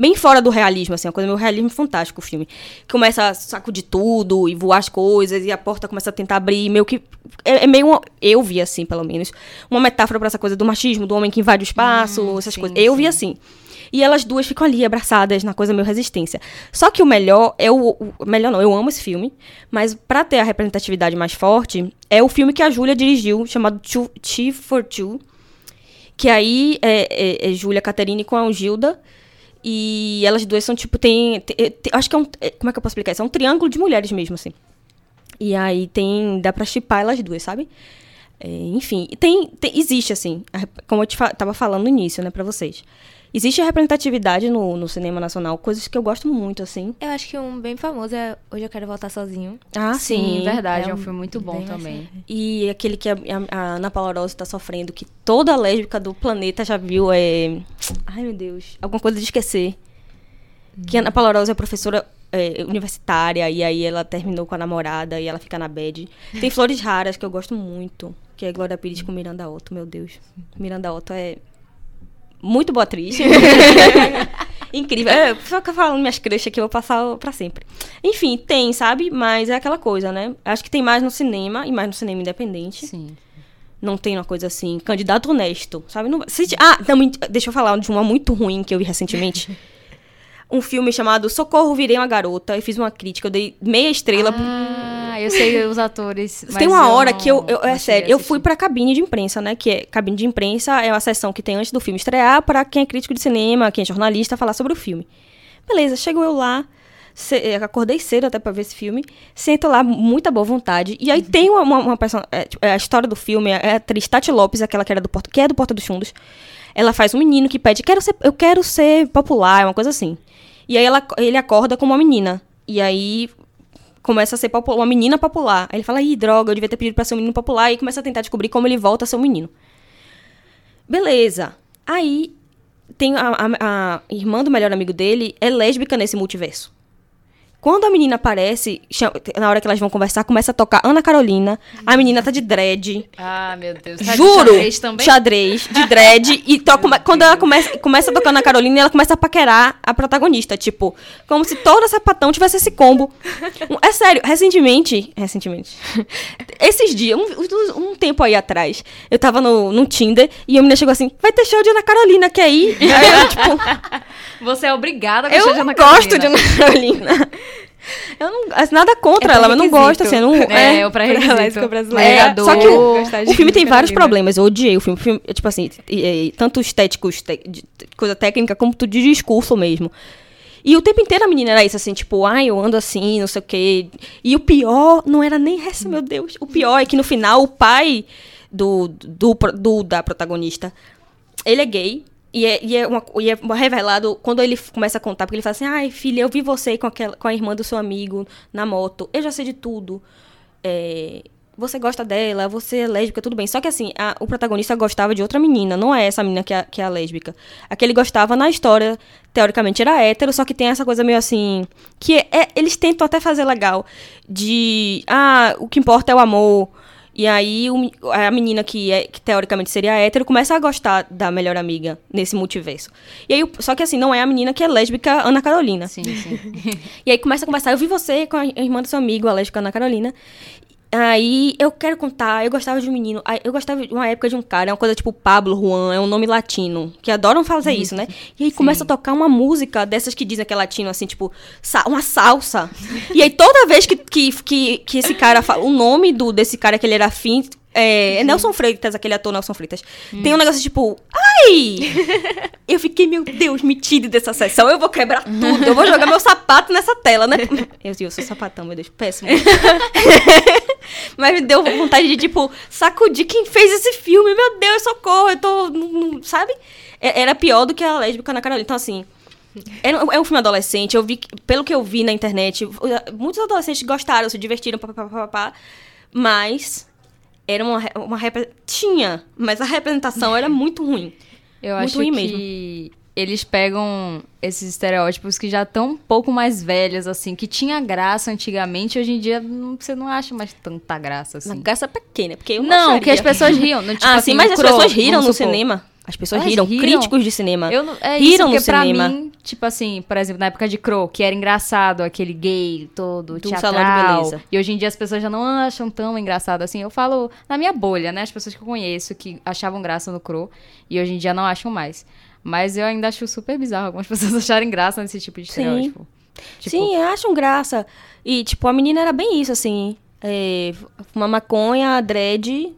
Bem 0.00 0.14
fora 0.14 0.40
do 0.40 0.48
realismo, 0.48 0.94
assim, 0.94 1.08
uma 1.08 1.12
coisa 1.12 1.26
meio 1.26 1.36
realismo 1.36 1.68
fantástico 1.68 2.20
o 2.20 2.22
filme. 2.22 2.48
Começa 2.90 3.28
a 3.28 3.34
sacudir 3.34 3.84
tudo 3.84 4.48
e 4.48 4.54
voar 4.54 4.78
as 4.78 4.88
coisas, 4.88 5.44
e 5.44 5.52
a 5.52 5.58
porta 5.58 5.86
começa 5.86 6.08
a 6.08 6.12
tentar 6.12 6.36
abrir, 6.36 6.70
meio 6.70 6.86
que. 6.86 7.02
É, 7.44 7.64
é 7.64 7.66
meio. 7.66 7.86
Uma, 7.86 8.00
eu 8.18 8.42
vi 8.42 8.62
assim, 8.62 8.86
pelo 8.86 9.04
menos. 9.04 9.30
Uma 9.70 9.78
metáfora 9.78 10.18
pra 10.18 10.28
essa 10.28 10.38
coisa 10.38 10.56
do 10.56 10.64
machismo, 10.64 11.06
do 11.06 11.14
homem 11.14 11.30
que 11.30 11.38
invade 11.38 11.62
o 11.62 11.64
espaço, 11.64 12.38
essas 12.38 12.54
sim, 12.54 12.60
coisas. 12.60 12.78
Eu 12.78 12.96
vi 12.96 13.02
sim. 13.02 13.08
assim. 13.08 13.36
E 13.92 14.02
elas 14.02 14.24
duas 14.24 14.46
ficam 14.46 14.66
ali 14.66 14.86
abraçadas 14.86 15.44
na 15.44 15.52
coisa 15.52 15.74
meio 15.74 15.84
resistência. 15.84 16.40
Só 16.72 16.90
que 16.90 17.02
o 17.02 17.06
melhor 17.06 17.54
é 17.58 17.70
o, 17.70 17.90
o 17.90 18.24
melhor 18.24 18.50
não, 18.50 18.62
eu 18.62 18.72
amo 18.72 18.88
esse 18.88 19.02
filme, 19.02 19.34
mas 19.70 19.94
pra 19.94 20.24
ter 20.24 20.38
a 20.38 20.44
representatividade 20.44 21.14
mais 21.14 21.34
forte 21.34 21.92
é 22.08 22.22
o 22.22 22.28
filme 22.28 22.54
que 22.54 22.62
a 22.62 22.70
Júlia 22.70 22.96
dirigiu, 22.96 23.44
chamado 23.44 23.78
Two, 23.80 24.08
T 24.22 24.50
for 24.50 24.82
Two, 24.82 25.20
que 26.16 26.30
aí 26.30 26.78
é, 26.80 27.48
é, 27.48 27.50
é 27.50 27.52
Júlia 27.52 27.82
Caterine 27.82 28.24
com 28.24 28.36
a 28.36 28.50
Gilda. 28.50 28.98
E 29.62 30.22
elas 30.24 30.44
duas 30.46 30.64
são 30.64 30.74
tipo, 30.74 30.98
tem. 30.98 31.40
tem- 31.40 31.56
tem- 31.70 31.92
acho 31.92 32.08
que 32.08 32.16
é 32.16 32.18
um. 32.18 32.26
é, 32.40 32.50
Como 32.50 32.70
é 32.70 32.72
que 32.72 32.78
eu 32.78 32.82
posso 32.82 32.92
explicar 32.92 33.12
isso? 33.12 33.22
É 33.22 33.24
um 33.24 33.28
triângulo 33.28 33.68
de 33.70 33.78
mulheres 33.78 34.10
mesmo, 34.12 34.34
assim. 34.34 34.52
E 35.38 35.54
aí 35.54 35.86
tem. 35.86 36.40
Dá 36.40 36.52
pra 36.52 36.64
chipar 36.64 37.00
elas 37.02 37.22
duas, 37.22 37.42
sabe? 37.42 37.68
É, 38.38 38.48
enfim, 38.48 39.06
tem, 39.18 39.48
tem- 39.48 39.78
Existe, 39.78 40.12
assim, 40.14 40.42
como 40.86 41.02
eu 41.02 41.06
te 41.06 41.16
fa 41.16 41.28
tava 41.34 41.52
falando 41.52 41.82
no 41.82 41.88
início, 41.88 42.22
né, 42.24 42.30
pra 42.30 42.42
vocês. 42.42 42.82
Existe 43.32 43.60
a 43.60 43.64
representatividade 43.64 44.50
no, 44.50 44.76
no 44.76 44.88
cinema 44.88 45.20
nacional, 45.20 45.56
coisas 45.56 45.86
que 45.86 45.96
eu 45.96 46.02
gosto 46.02 46.26
muito, 46.26 46.62
assim. 46.62 46.94
Eu 47.00 47.10
acho 47.10 47.28
que 47.28 47.38
um 47.38 47.60
bem 47.60 47.76
famoso 47.76 48.14
é 48.14 48.36
Hoje 48.50 48.64
Eu 48.64 48.68
Quero 48.68 48.86
Voltar 48.86 49.08
Sozinho. 49.08 49.58
Ah, 49.76 49.94
Sim, 49.94 50.42
verdade. 50.44 50.86
É 50.86 50.90
é 50.90 50.94
um 50.94 50.96
um- 50.96 51.00
filme 51.00 51.18
muito 51.18 51.40
bom 51.40 51.62
também. 51.64 52.08
E 52.28 52.68
aquele 52.68 52.96
que 52.96 53.08
a, 53.08 53.14
a, 53.14 53.56
a 53.56 53.62
Ana 53.76 53.90
Paula 53.90 54.12
Rose 54.20 54.34
tá 54.36 54.44
sofrendo, 54.44 54.92
que 54.92 55.04
toda 55.24 55.54
lésbica 55.56 56.00
do 56.00 56.12
planeta 56.12 56.64
já 56.64 56.76
viu, 56.76 57.12
é. 57.12 57.60
Ai, 58.06 58.22
meu 58.22 58.32
Deus. 58.32 58.76
Alguma 58.82 58.98
coisa 59.00 59.18
de 59.18 59.24
esquecer. 59.24 59.76
Que 60.86 60.96
a 60.96 61.00
Ana 61.00 61.12
Paula 61.12 61.32
Rose 61.32 61.50
é 61.50 61.54
professora 61.54 62.06
é, 62.32 62.64
universitária, 62.66 63.48
e 63.50 63.62
aí 63.62 63.84
ela 63.84 64.04
terminou 64.04 64.46
com 64.46 64.54
a 64.54 64.58
namorada 64.58 65.20
e 65.20 65.26
ela 65.26 65.38
fica 65.38 65.58
na 65.58 65.68
bed. 65.68 66.08
Tem 66.40 66.48
Flores 66.50 66.80
Raras, 66.80 67.16
que 67.16 67.24
eu 67.24 67.30
gosto 67.30 67.54
muito, 67.54 68.14
que 68.36 68.46
é 68.46 68.52
Glória 68.52 68.78
Pires 68.78 69.02
com 69.02 69.12
Miranda 69.12 69.48
Otto, 69.48 69.72
meu 69.74 69.84
Deus. 69.86 70.12
Miranda 70.58 70.92
Otto 70.92 71.12
é 71.12 71.36
muito 72.42 72.72
boa 72.72 72.84
atriz. 72.84 73.18
Incrível. 74.72 75.12
É, 75.12 75.34
só 75.34 75.56
ficar 75.56 75.72
falando 75.72 75.98
minhas 76.00 76.18
crushes 76.18 76.46
aqui, 76.46 76.60
eu 76.60 76.64
vou 76.64 76.68
passar 76.68 77.16
pra 77.16 77.32
sempre. 77.32 77.66
Enfim, 78.04 78.36
tem, 78.36 78.72
sabe? 78.72 79.10
Mas 79.10 79.48
é 79.48 79.54
aquela 79.56 79.78
coisa, 79.78 80.12
né? 80.12 80.34
Acho 80.44 80.62
que 80.62 80.70
tem 80.70 80.82
mais 80.82 81.02
no 81.02 81.10
cinema 81.10 81.66
e 81.66 81.72
mais 81.72 81.88
no 81.88 81.92
cinema 81.94 82.20
independente. 82.20 82.86
Sim. 82.86 83.16
Não 83.82 83.96
tem 83.96 84.16
uma 84.16 84.24
coisa 84.24 84.46
assim, 84.46 84.78
candidato 84.78 85.30
honesto, 85.30 85.82
sabe? 85.88 86.08
Não, 86.08 86.20
se- 86.28 86.54
ah, 86.58 86.78
também, 86.84 87.10
deixa 87.30 87.48
eu 87.48 87.52
falar 87.52 87.78
de 87.78 87.90
uma 87.90 88.04
muito 88.04 88.32
ruim 88.34 88.62
que 88.62 88.74
eu 88.74 88.78
vi 88.78 88.84
recentemente. 88.84 89.50
um 90.52 90.60
filme 90.60 90.92
chamado 90.92 91.28
Socorro, 91.30 91.74
Virei 91.74 91.96
uma 91.96 92.06
Garota. 92.06 92.54
Eu 92.54 92.62
fiz 92.62 92.76
uma 92.78 92.90
crítica, 92.90 93.26
eu 93.26 93.30
dei 93.30 93.56
meia 93.60 93.90
estrela. 93.90 94.32
Ah, 94.36 94.99
eu 95.24 95.30
sei 95.30 95.64
os 95.64 95.78
atores. 95.78 96.44
Tem 96.58 96.66
uma 96.68 96.88
hora 96.90 97.12
que 97.12 97.28
eu, 97.30 97.44
eu- 97.48 97.60
é 97.62 97.78
sério, 97.78 98.08
eu 98.08 98.18
fui 98.18 98.38
pra 98.40 98.54
cabine 98.56 98.94
de 98.94 99.00
imprensa, 99.00 99.40
né? 99.40 99.54
Que 99.54 99.70
é, 99.70 99.84
cabine 99.84 100.16
de 100.16 100.26
imprensa 100.26 100.80
é 100.82 100.92
uma 100.92 101.00
sessão 101.00 101.32
que 101.32 101.42
tem 101.42 101.56
antes 101.56 101.70
do 101.72 101.80
filme 101.80 101.96
estrear 101.96 102.42
pra 102.42 102.64
quem 102.64 102.82
é 102.82 102.86
crítico 102.86 103.14
de 103.14 103.20
cinema, 103.20 103.70
quem 103.70 103.82
é 103.82 103.84
jornalista, 103.84 104.36
falar 104.36 104.52
sobre 104.52 104.72
o 104.72 104.76
filme. 104.76 105.06
Beleza, 105.68 105.94
chegou 105.96 106.24
eu 106.24 106.32
lá, 106.32 106.64
ce- 107.14 107.36
eh, 107.36 107.56
acordei 107.56 107.98
cedo 107.98 108.24
até 108.26 108.38
pra 108.38 108.50
ver 108.52 108.62
esse 108.62 108.74
filme, 108.74 109.04
sento 109.34 109.68
lá, 109.68 109.82
muita 109.84 110.30
boa 110.30 110.44
vontade, 110.44 110.96
e 111.00 111.10
aí 111.10 111.22
tem 111.22 111.48
uma, 111.50 111.60
uma, 111.62 111.78
uma 111.78 111.96
person- 111.96 112.22
é, 112.32 112.44
tipo, 112.44 112.64
é, 112.64 112.72
a 112.72 112.76
história 112.76 113.08
do 113.08 113.14
filme, 113.16 113.50
é 113.50 113.72
a 113.72 113.76
atriz 113.76 114.08
Tati 114.08 114.32
Lopes, 114.32 114.62
aquela 114.62 114.84
que, 114.84 114.92
era 114.92 115.00
do 115.00 115.08
Porta, 115.08 115.30
que 115.30 115.40
é 115.40 115.46
do 115.46 115.54
Porta 115.54 115.72
dos 115.74 115.86
Fundos, 115.86 116.12
ela 116.74 116.92
faz 116.92 117.14
um 117.14 117.18
menino 117.18 117.48
que 117.48 117.58
pede, 117.58 117.82
quero 117.82 118.00
ser, 118.00 118.14
eu 118.22 118.32
quero 118.32 118.62
ser 118.64 119.06
popular, 119.08 119.66
uma 119.66 119.74
coisa 119.74 119.90
assim. 119.90 120.16
E 120.68 120.78
aí 120.78 120.84
ela, 120.84 121.02
ele 121.18 121.36
acorda 121.36 121.76
como 121.76 121.92
uma 121.92 121.98
menina, 121.98 122.40
e 122.66 122.80
aí 122.80 123.28
começa 124.02 124.34
a 124.34 124.38
ser 124.38 124.50
uma 124.54 124.86
menina 124.86 125.18
popular. 125.18 125.68
Aí 125.70 125.78
ele 125.78 125.84
fala, 125.84 126.00
ih, 126.02 126.16
droga, 126.16 126.50
eu 126.50 126.54
devia 126.54 126.68
ter 126.68 126.76
pedido 126.76 126.94
pra 126.94 127.04
ser 127.04 127.14
um 127.14 127.18
menino 127.18 127.32
popular. 127.34 127.72
E 127.72 127.76
começa 127.78 128.00
a 128.00 128.02
tentar 128.02 128.20
descobrir 128.22 128.48
como 128.48 128.66
ele 128.66 128.76
volta 128.76 129.04
a 129.04 129.06
ser 129.06 129.16
um 129.16 129.20
menino. 129.20 129.48
Beleza. 130.88 131.54
Aí 131.86 132.34
tem 132.98 133.14
a, 133.16 133.28
a- 133.30 133.56
a 133.60 134.00
irmã 134.10 134.42
do 134.44 134.50
melhor 134.50 134.72
amigo 134.72 134.92
dele 134.92 135.34
é 135.40 135.48
lésbica 135.50 135.96
nesse 135.96 136.16
multiverso. 136.16 136.72
Quando 137.60 137.84
a 137.84 137.90
menina 137.90 138.16
aparece, 138.16 138.80
na 139.38 139.50
hora 139.50 139.60
que 139.60 139.66
elas 139.66 139.78
vão 139.78 139.90
conversar, 139.90 140.24
começa 140.24 140.50
a 140.50 140.54
tocar 140.54 140.80
Ana 140.82 141.02
Carolina. 141.02 141.60
A 141.84 141.96
menina 141.96 142.22
tá 142.22 142.30
de 142.30 142.40
dread. 142.40 143.08
Ah, 143.18 143.54
meu 143.58 143.74
Deus. 143.74 144.00
Tá 144.00 144.12
de 144.12 144.16
Juro! 144.16 144.46
xadrez 144.54 144.78
também? 144.78 145.06
Xadrez, 145.06 145.68
de 145.70 145.86
dread. 145.86 146.42
e 146.46 146.58
quando 147.04 147.22
ela 147.22 147.36
começa, 147.36 147.76
começa 147.78 148.10
a 148.10 148.14
tocar 148.14 148.32
na 148.32 148.42
Carolina, 148.42 148.80
ela 148.80 148.90
começa 148.90 149.12
a 149.12 149.16
paquerar 149.16 149.78
a 149.82 149.92
protagonista. 149.92 150.56
Tipo, 150.56 150.94
como 151.26 151.44
se 151.44 151.54
toda 151.56 151.86
sapatão 151.86 152.32
tivesse 152.32 152.56
esse 152.56 152.70
combo. 152.70 153.12
É 153.82 153.92
sério, 153.92 154.22
recentemente. 154.24 155.12
Recentemente. 155.16 155.76
Esses 156.58 156.94
dias, 156.94 157.18
um, 157.18 157.90
um 157.90 157.96
tempo 157.96 158.22
aí 158.22 158.34
atrás, 158.34 158.82
eu 159.10 159.18
tava 159.18 159.40
no, 159.40 159.72
no 159.72 159.86
Tinder 159.86 160.30
e 160.48 160.56
a 160.56 160.62
menina 160.62 160.76
chegou 160.76 160.92
assim: 160.92 161.10
vai 161.20 161.32
ter 161.32 161.44
show 161.44 161.62
de 161.62 161.68
Ana 161.70 161.82
Carolina, 161.82 162.30
quer 162.30 162.48
ir? 162.48 162.76
Aí 162.80 163.20
eu, 163.20 163.28
tipo, 163.28 163.60
Você 164.40 164.66
é 164.66 164.74
obrigada 164.74 165.28
a 165.28 165.30
gostar 165.30 165.48
eu 165.50 165.54
de 165.54 165.60
Ana 165.60 165.74
gosto 165.74 166.18
de 166.18 166.26
Carolina. 166.26 166.38
Ana 166.38 166.56
Carolina. 166.56 167.30
Eu 168.18 168.30
não. 168.30 168.44
assim, 168.52 168.74
Nada 168.74 168.94
contra 168.96 169.32
É 169.32 169.36
ela, 169.36 169.48
mas 169.48 169.56
não 169.58 169.68
pré-requisito. 169.70 170.04
gosto, 170.04 170.14
assim, 170.14 170.20
não. 170.20 170.34
É, 170.56 170.80
é, 170.80 170.86
o 170.86 170.90
pré-requisito. 170.90 171.34
lésbica 171.34 171.68
brasileira. 171.68 172.10
É, 172.10 172.16
Pegador. 172.16 172.44
só 172.44 172.56
que 172.56 172.66
o, 172.68 173.02
o 173.30 173.34
filme 173.34 173.52
tem 173.52 173.64
vários 173.64 173.90
problemas. 173.90 174.36
Eu 174.36 174.44
odiei 174.44 174.76
o 174.76 174.80
filme. 174.80 174.98
O 174.98 175.02
filme, 175.02 175.20
é, 175.26 175.32
tipo 175.32 175.48
assim, 175.48 175.70
tanto 176.36 176.60
estéticos, 176.60 177.22
te- 177.22 177.40
coisa 177.96 178.14
técnica, 178.14 178.54
como 178.54 178.74
tudo 178.74 178.90
de 178.90 179.02
discurso 179.02 179.56
mesmo. 179.56 179.90
E 180.62 180.76
o 180.76 180.82
tempo 180.82 181.00
inteiro 181.00 181.24
a 181.24 181.28
menina 181.28 181.52
era 181.52 181.64
isso, 181.64 181.76
assim, 181.76 181.94
tipo, 181.94 182.26
ai, 182.26 182.46
eu 182.48 182.60
ando 182.60 182.76
assim, 182.76 183.18
não 183.18 183.26
sei 183.26 183.40
o 183.40 183.42
quê. 183.42 183.86
E 184.22 184.36
o 184.36 184.40
pior 184.40 185.02
não 185.06 185.22
era 185.22 185.38
nem 185.38 185.66
essa, 185.66 185.88
meu 185.88 186.02
Deus. 186.02 186.34
O 186.38 186.46
pior 186.46 186.78
é 186.78 186.84
que 186.84 186.96
no 186.96 187.02
final 187.02 187.42
o 187.42 187.48
pai 187.48 188.04
do, 188.52 188.88
do, 188.88 189.34
do- 189.54 189.82
da 189.82 190.02
protagonista, 190.02 190.70
ele 191.46 191.62
é 191.62 191.64
gay. 191.64 192.04
E 192.32 192.46
é, 192.46 192.64
e, 192.64 192.76
é 192.76 192.86
uma, 192.86 193.02
e 193.20 193.30
é 193.30 193.38
revelado 193.54 194.16
quando 194.22 194.40
ele 194.40 194.56
começa 194.56 194.98
a 194.98 195.00
contar, 195.00 195.26
porque 195.26 195.36
ele 195.36 195.42
fala 195.42 195.50
assim, 195.52 195.64
ai, 195.64 195.90
filha, 195.90 196.20
eu 196.22 196.28
vi 196.28 196.42
você 196.42 196.78
com, 196.78 196.86
aquela, 196.86 197.16
com 197.16 197.26
a 197.26 197.34
irmã 197.34 197.56
do 197.56 197.64
seu 197.64 197.76
amigo 197.76 198.26
na 198.52 198.64
moto, 198.64 199.10
eu 199.12 199.20
já 199.22 199.32
sei 199.32 199.44
de 199.44 199.52
tudo. 199.52 200.00
É, 200.62 201.22
você 201.58 201.78
gosta 201.78 202.04
dela, 202.04 202.48
você 202.48 202.78
é 202.78 202.86
lésbica, 202.88 203.20
tudo 203.20 203.36
bem. 203.36 203.46
Só 203.46 203.60
que 203.60 203.68
assim, 203.68 203.90
a- 203.98 204.16
o 204.20 204.26
protagonista 204.26 204.74
gostava 204.76 205.14
de 205.14 205.20
outra 205.22 205.38
menina, 205.38 205.76
não 205.76 205.94
é 205.94 206.06
essa 206.06 206.22
menina 206.22 206.42
que 206.42 206.54
é, 206.54 206.62
que 206.62 206.80
é 206.80 206.84
a 206.84 206.88
lésbica. 206.88 207.34
A 207.68 207.76
que 207.76 207.84
ele 207.84 207.92
gostava 207.92 208.34
na 208.36 208.48
história, 208.48 208.96
teoricamente, 209.34 209.82
era 209.82 210.00
hétero, 210.02 210.32
só 210.32 210.44
que 210.44 210.54
tem 210.54 210.68
essa 210.68 210.84
coisa 210.84 211.02
meio 211.04 211.18
assim. 211.18 211.66
Que 211.98 212.14
é- 212.18 212.28
é- 212.32 212.48
eles 212.56 212.76
tentam 212.76 213.04
até 213.04 213.20
fazer 213.20 213.44
legal. 213.44 213.84
De. 214.28 215.02
Ah, 215.06 215.54
o 215.58 215.68
que 215.68 215.78
importa 215.80 216.12
é 216.12 216.14
o 216.14 216.18
amor. 216.18 216.68
E 217.14 217.26
aí 217.26 217.70
o 217.70 217.90
a 218.12 218.30
menina 218.30 218.62
que, 218.62 218.90
é, 218.92 219.06
que 219.06 219.20
teoricamente 219.20 219.70
seria 219.70 219.94
hétero 219.94 220.24
começa 220.24 220.54
a 220.54 220.58
gostar 220.58 221.06
da 221.10 221.30
melhor 221.30 221.56
amiga 221.56 221.98
nesse 222.12 222.36
multiverso. 222.36 222.90
E 223.28 223.34
aí, 223.34 223.44
só 223.58 223.74
que 223.74 223.82
assim, 223.82 223.98
não 223.98 224.14
é 224.14 224.20
a 224.22 224.26
menina 224.26 224.52
que 224.54 224.62
é 224.62 224.68
lésbica 224.68 225.26
Ana 225.26 225.42
Carolina. 225.42 225.88
Sim, 225.88 226.04
sim. 226.04 226.38
E 227.04 227.10
aí 227.10 227.18
começa 227.18 227.44
a 227.44 227.46
conversar, 227.46 227.72
eu 227.72 227.78
vi 227.78 227.86
você 227.86 228.26
com 228.26 228.36
a 228.36 228.46
irmã 228.46 228.82
do 228.82 228.88
seu 228.88 228.98
amigo, 228.98 229.26
a 229.28 229.32
lésbica 229.32 229.58
Ana 229.60 229.72
Carolina. 229.72 230.14
Aí 230.92 231.54
eu 231.58 231.70
quero 231.70 231.96
contar, 231.96 232.44
eu 232.44 232.50
gostava 232.50 232.80
de 232.80 232.88
um 232.88 232.92
menino, 232.92 233.22
aí 233.24 233.38
eu 233.44 233.52
gostava 233.52 233.86
de 233.86 233.94
uma 233.94 234.08
época 234.08 234.28
de 234.28 234.34
um 234.34 234.42
cara, 234.42 234.70
é 234.70 234.72
uma 234.72 234.76
coisa 234.76 234.92
tipo 234.92 235.12
Pablo 235.12 235.54
Juan, 235.54 235.94
é 235.94 236.00
um 236.00 236.06
nome 236.06 236.26
latino, 236.26 236.92
que 237.00 237.12
adoram 237.12 237.44
fazer 237.44 237.72
isso, 237.72 237.94
né? 237.94 238.08
E 238.38 238.44
aí 238.44 238.50
começa 238.50 238.82
a 238.82 238.86
tocar 238.86 239.12
uma 239.12 239.28
música 239.28 239.86
dessas 239.86 240.14
que 240.14 240.24
dizem 240.24 240.44
que 240.44 240.52
é 240.52 240.56
latino, 240.56 240.90
assim, 240.90 241.06
tipo, 241.06 241.30
uma 241.86 242.02
salsa. 242.02 242.68
e 243.14 243.22
aí 243.22 243.30
toda 243.30 243.66
vez 243.66 243.86
que, 243.86 243.94
que, 243.94 244.32
que, 244.42 244.78
que 244.78 244.98
esse 244.98 245.14
cara 245.14 245.42
fala, 245.42 245.62
o 245.62 245.70
nome 245.70 246.12
do, 246.12 246.32
desse 246.32 246.58
cara 246.58 246.76
que 246.76 246.84
ele 246.84 246.94
era 246.94 247.06
afim, 247.06 247.44
é, 247.72 248.16
é 248.18 248.24
Nelson 248.24 248.52
Freitas, 248.52 248.94
aquele 248.94 249.14
ator 249.14 249.32
Nelson 249.32 249.54
Freitas. 249.54 249.82
Tem 250.22 250.34
um 250.34 250.36
negócio 250.36 250.60
tipo, 250.60 250.98
ai! 251.14 251.78
Eu 252.68 252.78
fiquei, 252.78 253.06
meu 253.06 253.24
Deus, 253.24 253.62
me 253.62 253.74
tire 253.74 254.08
dessa 254.08 254.32
sessão, 254.32 254.68
eu 254.68 254.78
vou 254.78 254.88
quebrar 254.88 255.24
tudo, 255.24 255.64
eu 255.64 255.74
vou 255.74 255.86
jogar 255.86 256.06
meu 256.06 256.20
sapato 256.20 256.72
nessa 256.72 256.94
tela, 256.96 257.26
né? 257.26 257.36
Eu, 257.82 257.94
eu 257.98 258.10
sou 258.10 258.22
sapatão, 258.22 258.64
meu 258.64 258.76
Deus, 258.76 258.88
péssimo. 258.90 259.30
Mas 261.16 261.32
me 261.34 261.40
deu 261.40 261.62
vontade 261.62 262.06
de, 262.08 262.16
tipo, 262.16 262.50
sacudir 262.68 263.26
quem 263.26 263.46
fez 263.46 263.72
esse 263.72 263.94
filme. 263.94 264.34
Meu 264.34 264.58
Deus, 264.58 264.82
socorro, 264.82 265.30
eu 265.30 265.36
tô. 265.38 265.68
não- 265.70 265.88
não- 265.88 266.22
Sabe? 266.22 266.52
É- 267.00 267.20
Era 267.22 267.34
pior 267.34 267.64
do 267.64 267.74
que 267.74 267.82
a 267.84 267.98
lésbica 267.98 268.32
na 268.32 268.40
Carolina. 268.40 268.62
Então, 268.62 268.76
assim. 268.76 269.04
É 269.82 270.20
um 270.20 270.24
filme 270.24 270.38
adolescente, 270.38 270.94
eu 270.96 271.02
vi, 271.02 271.18
pelo 271.44 271.64
que 271.64 271.74
eu 271.74 271.82
vi 271.82 272.04
na 272.04 272.12
internet, 272.12 272.68
muitos 273.12 273.40
adolescentes 273.42 273.82
gostaram, 273.82 274.28
se 274.30 274.38
divertiram, 274.38 274.78
papapá, 274.78 275.52
mas 276.14 276.86
era 277.50 277.64
uma, 277.64 277.82
uma 277.96 278.18
tinha, 278.66 279.24
mas 279.36 279.60
a 279.60 279.64
representação 279.64 280.36
era 280.36 280.48
muito 280.48 280.84
ruim. 280.84 281.12
Eu 281.62 281.74
Muito 281.76 281.88
acho 281.88 281.96
ruim 281.98 282.12
que 282.12 282.92
eles 283.14 283.44
pegam 283.44 284.22
esses 284.40 284.68
estereótipos 284.68 285.36
que 285.38 285.48
já 285.50 285.62
estão 285.62 285.90
um 285.90 285.96
pouco 285.96 286.32
mais 286.32 286.62
velhos, 286.62 287.06
assim, 287.06 287.34
que 287.34 287.46
tinha 287.46 287.80
graça 287.80 288.30
antigamente, 288.30 288.98
hoje 288.98 289.12
em 289.12 289.20
dia 289.20 289.40
não- 289.40 289.76
você 289.78 289.94
não 289.94 290.08
acha 290.08 290.34
mais 290.34 290.52
tanta 290.52 290.98
graça, 290.98 291.38
assim. 291.38 291.60
graça 291.60 291.86
pequena, 291.86 292.36
porque 292.36 292.54
eu 292.54 292.62
Não, 292.62 292.76
acharia. 292.92 293.00
que 293.00 293.10
as 293.10 293.20
pessoas 293.20 293.56
riam. 293.56 293.82
Não, 293.82 293.92
tipo 293.94 294.06
ah, 294.06 294.14
assim, 294.14 294.30
sim, 294.30 294.36
mas 294.36 294.52
as 294.52 294.60
pessoas 294.60 294.92
riram 294.92 295.18
no 295.18 295.32
supor. 295.32 295.34
cinema. 295.34 295.84
As 296.10 296.16
pessoas 296.16 296.42
riram, 296.44 296.64
riram. 296.66 296.82
críticos 296.82 297.22
de 297.22 297.30
cinema. 297.30 297.72
Eu 297.72 297.84
não, 297.84 297.96
é 298.00 298.18
riram 298.18 298.48
isso, 298.48 298.54
no 298.56 298.60
cinema. 298.60 299.08
mim, 299.08 299.32
tipo 299.44 299.64
assim, 299.64 300.02
por 300.06 300.16
exemplo, 300.16 300.40
na 300.40 300.46
época 300.46 300.68
de 300.68 300.76
Crow, 300.76 301.06
que 301.08 301.22
era 301.22 301.34
engraçado, 301.34 302.00
aquele 302.02 302.32
gay 302.32 302.90
todo, 302.94 303.34
Do 303.34 303.40
teatral. 303.40 303.72
salão 303.72 303.84
de 303.84 304.12
beleza. 304.12 304.42
E 304.50 304.58
hoje 304.58 304.72
em 304.72 304.76
dia 304.76 304.88
as 304.88 304.96
pessoas 304.96 305.22
já 305.22 305.30
não 305.30 305.44
acham 305.44 305.88
tão 305.88 306.18
engraçado 306.18 306.62
assim. 306.62 306.82
Eu 306.82 306.90
falo 306.90 307.30
na 307.48 307.56
minha 307.56 307.72
bolha, 307.72 308.10
né? 308.10 308.22
As 308.22 308.32
pessoas 308.32 308.54
que 308.54 308.60
eu 308.60 308.66
conheço 308.66 309.14
que 309.14 309.40
achavam 309.44 309.80
graça 309.80 310.10
no 310.10 310.18
Crow 310.18 310.50
e 310.90 311.00
hoje 311.00 311.14
em 311.14 311.18
dia 311.18 311.32
não 311.32 311.44
acham 311.44 311.70
mais. 311.70 312.04
Mas 312.42 312.76
eu 312.76 312.84
ainda 312.84 313.06
acho 313.08 313.26
super 313.28 313.56
bizarro 313.56 313.86
algumas 313.86 314.06
pessoas 314.08 314.34
acharem 314.34 314.68
graça 314.68 315.00
nesse 315.00 315.20
tipo 315.20 315.40
de 315.40 315.50
Sim. 315.50 315.62
estereótipo. 315.62 316.06
Tipo, 316.58 316.70
Sim, 316.76 316.96
acham 316.96 317.32
graça. 317.34 317.86
E, 318.24 318.42
tipo, 318.44 318.66
a 318.66 318.72
menina 318.72 319.00
era 319.00 319.12
bem 319.12 319.40
isso, 319.40 319.52
assim. 319.52 319.96
É, 320.22 320.72
uma 321.14 321.28
maconha, 321.28 322.00
dread. 322.00 322.72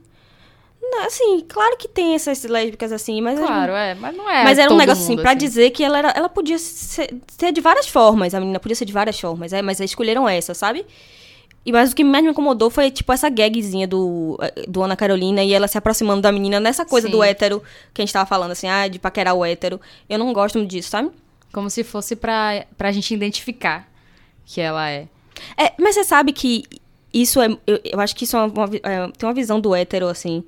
Assim, 1.00 1.40
claro 1.48 1.76
que 1.76 1.88
tem 1.88 2.14
essas 2.14 2.42
lésbicas 2.44 2.92
assim, 2.92 3.20
mas. 3.20 3.38
Claro, 3.38 3.72
é, 3.72 3.94
mas 3.94 4.16
não 4.16 4.28
é. 4.28 4.44
Mas 4.44 4.59
era 4.59 4.72
um 4.72 4.76
negócio 4.76 5.02
assim, 5.02 5.12
mundo, 5.12 5.22
pra 5.22 5.35
dizer 5.35 5.70
que 5.70 5.83
ela, 5.83 5.98
era, 5.98 6.11
ela 6.11 6.28
podia 6.28 6.59
ser, 6.59 7.14
ser 7.26 7.52
de 7.52 7.61
várias 7.61 7.88
formas. 7.88 8.35
A 8.35 8.40
menina 8.40 8.61
podia 8.61 8.76
ser 8.76 8.85
de 8.85 8.92
várias 8.92 9.18
formas, 9.18 9.52
é, 9.52 9.62
mas 9.62 9.81
eles 9.81 9.90
escolheram 9.90 10.28
essa, 10.28 10.55
sabe? 10.55 10.85
E 11.64 11.70
mas 11.70 11.92
o 11.92 11.94
que 11.94 12.02
mais 12.02 12.24
me 12.24 12.31
incomodou 12.31 12.70
foi, 12.70 12.90
tipo, 12.90 13.12
essa 13.12 13.28
gagzinha 13.28 13.87
do, 13.87 14.37
eh, 14.42 14.64
do 14.66 14.83
Ana 14.83 14.96
Carolina 14.96 15.44
e 15.44 15.52
ela 15.52 15.68
se 15.68 15.78
aproximando 15.78 16.20
da 16.20 16.33
menina 16.33 16.59
nessa 16.59 16.85
coisa 16.85 17.07
Sim. 17.07 17.12
do 17.12 17.22
hétero 17.22 17.62
que 17.94 18.02
a 18.02 18.05
gente 18.05 18.12
tava 18.12 18.26
falando, 18.26 18.50
assim, 18.50 18.66
ah, 18.66 18.88
de 18.88 18.98
paquerar 18.98 19.35
o 19.35 19.44
hétero. 19.44 19.81
Eu 20.09 20.18
não 20.18 20.33
gosto 20.33 20.64
disso, 20.66 20.90
sabe? 20.90 21.11
Como 21.52 21.70
se 21.70 21.85
fosse 21.85 22.16
pra, 22.16 22.64
pra 22.76 22.90
gente 22.90 23.14
identificar 23.14 23.88
que 24.44 24.61
ela 24.61 24.90
é. 24.90 25.07
É, 25.57 25.72
mas 25.78 25.94
você 25.94 26.02
sabe 26.02 26.33
que 26.33 26.64
isso 27.14 27.40
é. 27.40 27.46
Eu, 27.66 27.81
eu 27.85 28.00
acho 28.00 28.16
que 28.16 28.24
isso 28.24 28.37
é 28.37 28.44
uma, 28.44 28.64
é, 28.83 29.09
tem 29.16 29.28
uma 29.28 29.35
visão 29.35 29.61
do 29.61 29.74
hétero, 29.74 30.09
assim, 30.09 30.42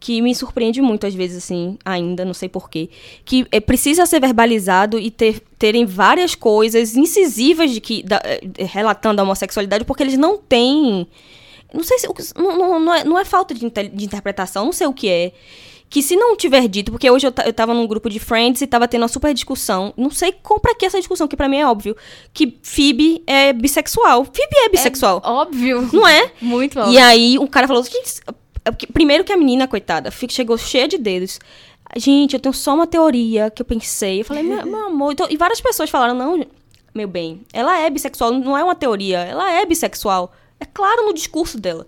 que 0.00 0.22
me 0.22 0.34
surpreende 0.34 0.80
muito 0.80 1.06
às 1.06 1.14
vezes, 1.14 1.36
assim, 1.44 1.78
ainda, 1.84 2.24
não 2.24 2.32
sei 2.34 2.48
porquê. 2.48 2.88
Que 3.24 3.46
é, 3.52 3.60
precisa 3.60 4.06
ser 4.06 4.18
verbalizado 4.20 4.98
e 4.98 5.10
ter, 5.10 5.40
terem 5.58 5.84
várias 5.84 6.34
coisas 6.34 6.96
incisivas 6.96 7.70
de 7.70 7.80
que, 7.80 8.02
da- 8.02 8.22
eh, 8.24 8.40
relatando 8.64 9.20
a 9.20 9.24
homossexualidade, 9.24 9.84
porque 9.84 10.02
eles 10.02 10.16
não 10.16 10.38
têm. 10.38 11.06
Não 11.72 11.84
sei 11.84 11.98
se. 11.98 12.08
Não, 12.36 12.56
não, 12.58 12.80
não, 12.80 12.94
é, 12.94 13.04
não 13.04 13.18
é 13.18 13.24
falta 13.24 13.54
de, 13.54 13.60
de 13.70 14.04
interpretação, 14.04 14.64
não 14.64 14.72
sei 14.72 14.86
o 14.86 14.92
que 14.92 15.08
é. 15.08 15.32
Que 15.88 16.02
se 16.02 16.14
não 16.14 16.36
tiver 16.36 16.68
dito, 16.68 16.92
porque 16.92 17.10
hoje 17.10 17.26
eu, 17.26 17.32
eu 17.44 17.52
tava 17.52 17.74
num 17.74 17.84
grupo 17.84 18.08
de 18.08 18.20
friends 18.20 18.62
e 18.62 18.66
tava 18.66 18.86
tendo 18.86 19.02
uma 19.02 19.08
super 19.08 19.34
discussão. 19.34 19.92
Não 19.96 20.08
sei 20.08 20.32
como 20.40 20.60
pra 20.60 20.72
que 20.72 20.86
essa 20.86 20.98
discussão, 20.98 21.26
que 21.26 21.36
pra 21.36 21.48
mim 21.48 21.56
é 21.56 21.66
óbvio. 21.66 21.96
Que 22.32 22.58
Phoebe 22.62 23.22
é 23.26 23.52
bissexual. 23.52 24.24
Phoebe 24.24 24.56
é 24.66 24.68
bissexual. 24.68 25.20
Óbvio. 25.24 25.88
Não 25.92 26.06
é? 26.06 26.30
Muito 26.40 26.78
E 26.78 26.82
óbvio. 26.82 27.04
aí 27.04 27.38
o 27.40 27.46
cara 27.48 27.66
falou, 27.66 27.82
é 27.82 28.32
porque- 28.72 28.86
primeiro 28.86 29.24
que 29.24 29.32
a 29.32 29.36
menina, 29.36 29.66
coitada, 29.68 30.10
chegou 30.28 30.56
cheia 30.58 30.86
de 30.88 30.98
dedos. 30.98 31.38
Gente, 31.96 32.34
eu 32.34 32.40
tenho 32.40 32.52
só 32.54 32.74
uma 32.74 32.86
teoria 32.86 33.50
que 33.50 33.60
eu 33.62 33.66
pensei. 33.66 34.20
Eu 34.20 34.24
falei, 34.24 34.42
meu, 34.42 34.64
meu 34.66 34.86
amor. 34.86 35.12
então- 35.12 35.26
e 35.30 35.36
várias 35.36 35.60
pessoas 35.60 35.90
falaram, 35.90 36.14
não, 36.14 36.46
meu 36.94 37.08
bem, 37.08 37.42
ela 37.52 37.78
é 37.78 37.90
bissexual, 37.90 38.30
não 38.32 38.56
é 38.56 38.62
uma 38.62 38.74
teoria, 38.74 39.18
ela 39.20 39.50
é 39.52 39.64
bissexual. 39.66 40.32
É 40.60 40.64
claro 40.64 41.06
no 41.06 41.12
discurso 41.14 41.58
dela. 41.58 41.86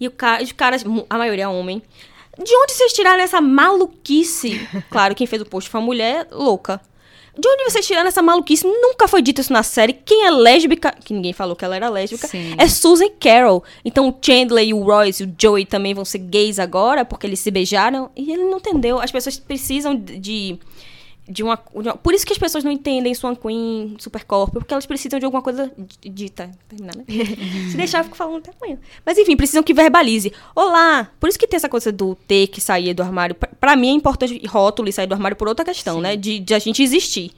E 0.00 0.06
o 0.06 0.10
cara, 0.10 0.42
os 0.42 0.52
caras, 0.52 0.84
a 1.10 1.18
maioria 1.18 1.44
é 1.44 1.48
homem. 1.48 1.82
De 2.42 2.54
onde 2.56 2.72
vocês 2.72 2.92
tiraram 2.92 3.20
essa 3.22 3.40
maluquice? 3.40 4.60
Claro, 4.90 5.14
quem 5.14 5.26
fez 5.26 5.42
o 5.42 5.46
post 5.46 5.68
foi 5.68 5.80
uma 5.80 5.86
mulher 5.86 6.26
louca. 6.30 6.80
De 7.38 7.48
onde 7.48 7.70
vocês 7.70 7.86
tiraram 7.86 8.08
essa 8.08 8.20
maluquice? 8.20 8.66
Nunca 8.66 9.06
foi 9.06 9.22
dito 9.22 9.40
isso 9.40 9.52
na 9.52 9.62
série. 9.62 9.92
Quem 9.92 10.26
é 10.26 10.30
lésbica, 10.30 10.92
que 11.04 11.14
ninguém 11.14 11.32
falou 11.32 11.54
que 11.54 11.64
ela 11.64 11.76
era 11.76 11.88
lésbica, 11.88 12.26
Sim. 12.26 12.54
é 12.58 12.66
Susan 12.68 13.08
Carroll. 13.20 13.62
Então 13.84 14.08
o 14.08 14.14
Chandler 14.20 14.66
e 14.66 14.74
o 14.74 14.82
Royce 14.82 15.22
e 15.22 15.26
o 15.26 15.34
Joey 15.40 15.64
também 15.64 15.94
vão 15.94 16.04
ser 16.04 16.18
gays 16.18 16.58
agora, 16.58 17.04
porque 17.04 17.28
eles 17.28 17.38
se 17.38 17.50
beijaram. 17.52 18.10
E 18.16 18.32
ele 18.32 18.42
não 18.44 18.58
entendeu. 18.58 18.98
As 18.98 19.12
pessoas 19.12 19.38
precisam 19.38 19.94
de. 19.94 20.58
De 21.28 21.42
uma, 21.42 21.56
de 21.56 21.88
uma- 21.88 21.96
por 21.96 22.14
isso 22.14 22.24
que 22.26 22.32
as 22.32 22.38
pessoas 22.38 22.64
não 22.64 22.70
entendem 22.70 23.14
Swan 23.14 23.34
Queen, 23.34 23.96
Supercorpo, 23.98 24.52
porque 24.60 24.72
elas 24.72 24.86
precisam 24.86 25.18
de 25.18 25.24
alguma 25.24 25.42
coisa 25.42 25.70
di- 25.76 26.08
dita. 26.08 26.50
Terminar, 26.68 26.96
né? 26.96 27.04
Se 27.70 27.76
deixar, 27.76 27.98
eu 27.98 28.04
fico 28.04 28.16
falando 28.16 28.38
até 28.38 28.50
amanhã. 28.60 28.78
Mas 29.04 29.18
enfim, 29.18 29.36
precisam 29.36 29.62
que 29.62 29.74
verbalize. 29.74 30.32
Olá! 30.54 31.10
Por 31.20 31.28
isso 31.28 31.38
que 31.38 31.46
tem 31.46 31.56
essa 31.56 31.68
coisa 31.68 31.92
do 31.92 32.14
ter 32.26 32.46
que 32.46 32.60
sair 32.60 32.94
do 32.94 33.02
armário. 33.02 33.34
Pra- 33.34 33.48
Pra 33.60 33.76
mim 33.76 33.88
é 33.88 33.92
importante 33.92 34.40
rótulo 34.46 34.88
e 34.88 34.92
sair 34.92 35.06
do 35.06 35.14
armário 35.14 35.36
por 35.36 35.48
outra 35.48 35.64
questão, 35.64 36.00
né? 36.00 36.16
De, 36.16 36.38
de 36.38 36.54
a 36.54 36.58
gente 36.58 36.82
existir. 36.82 37.32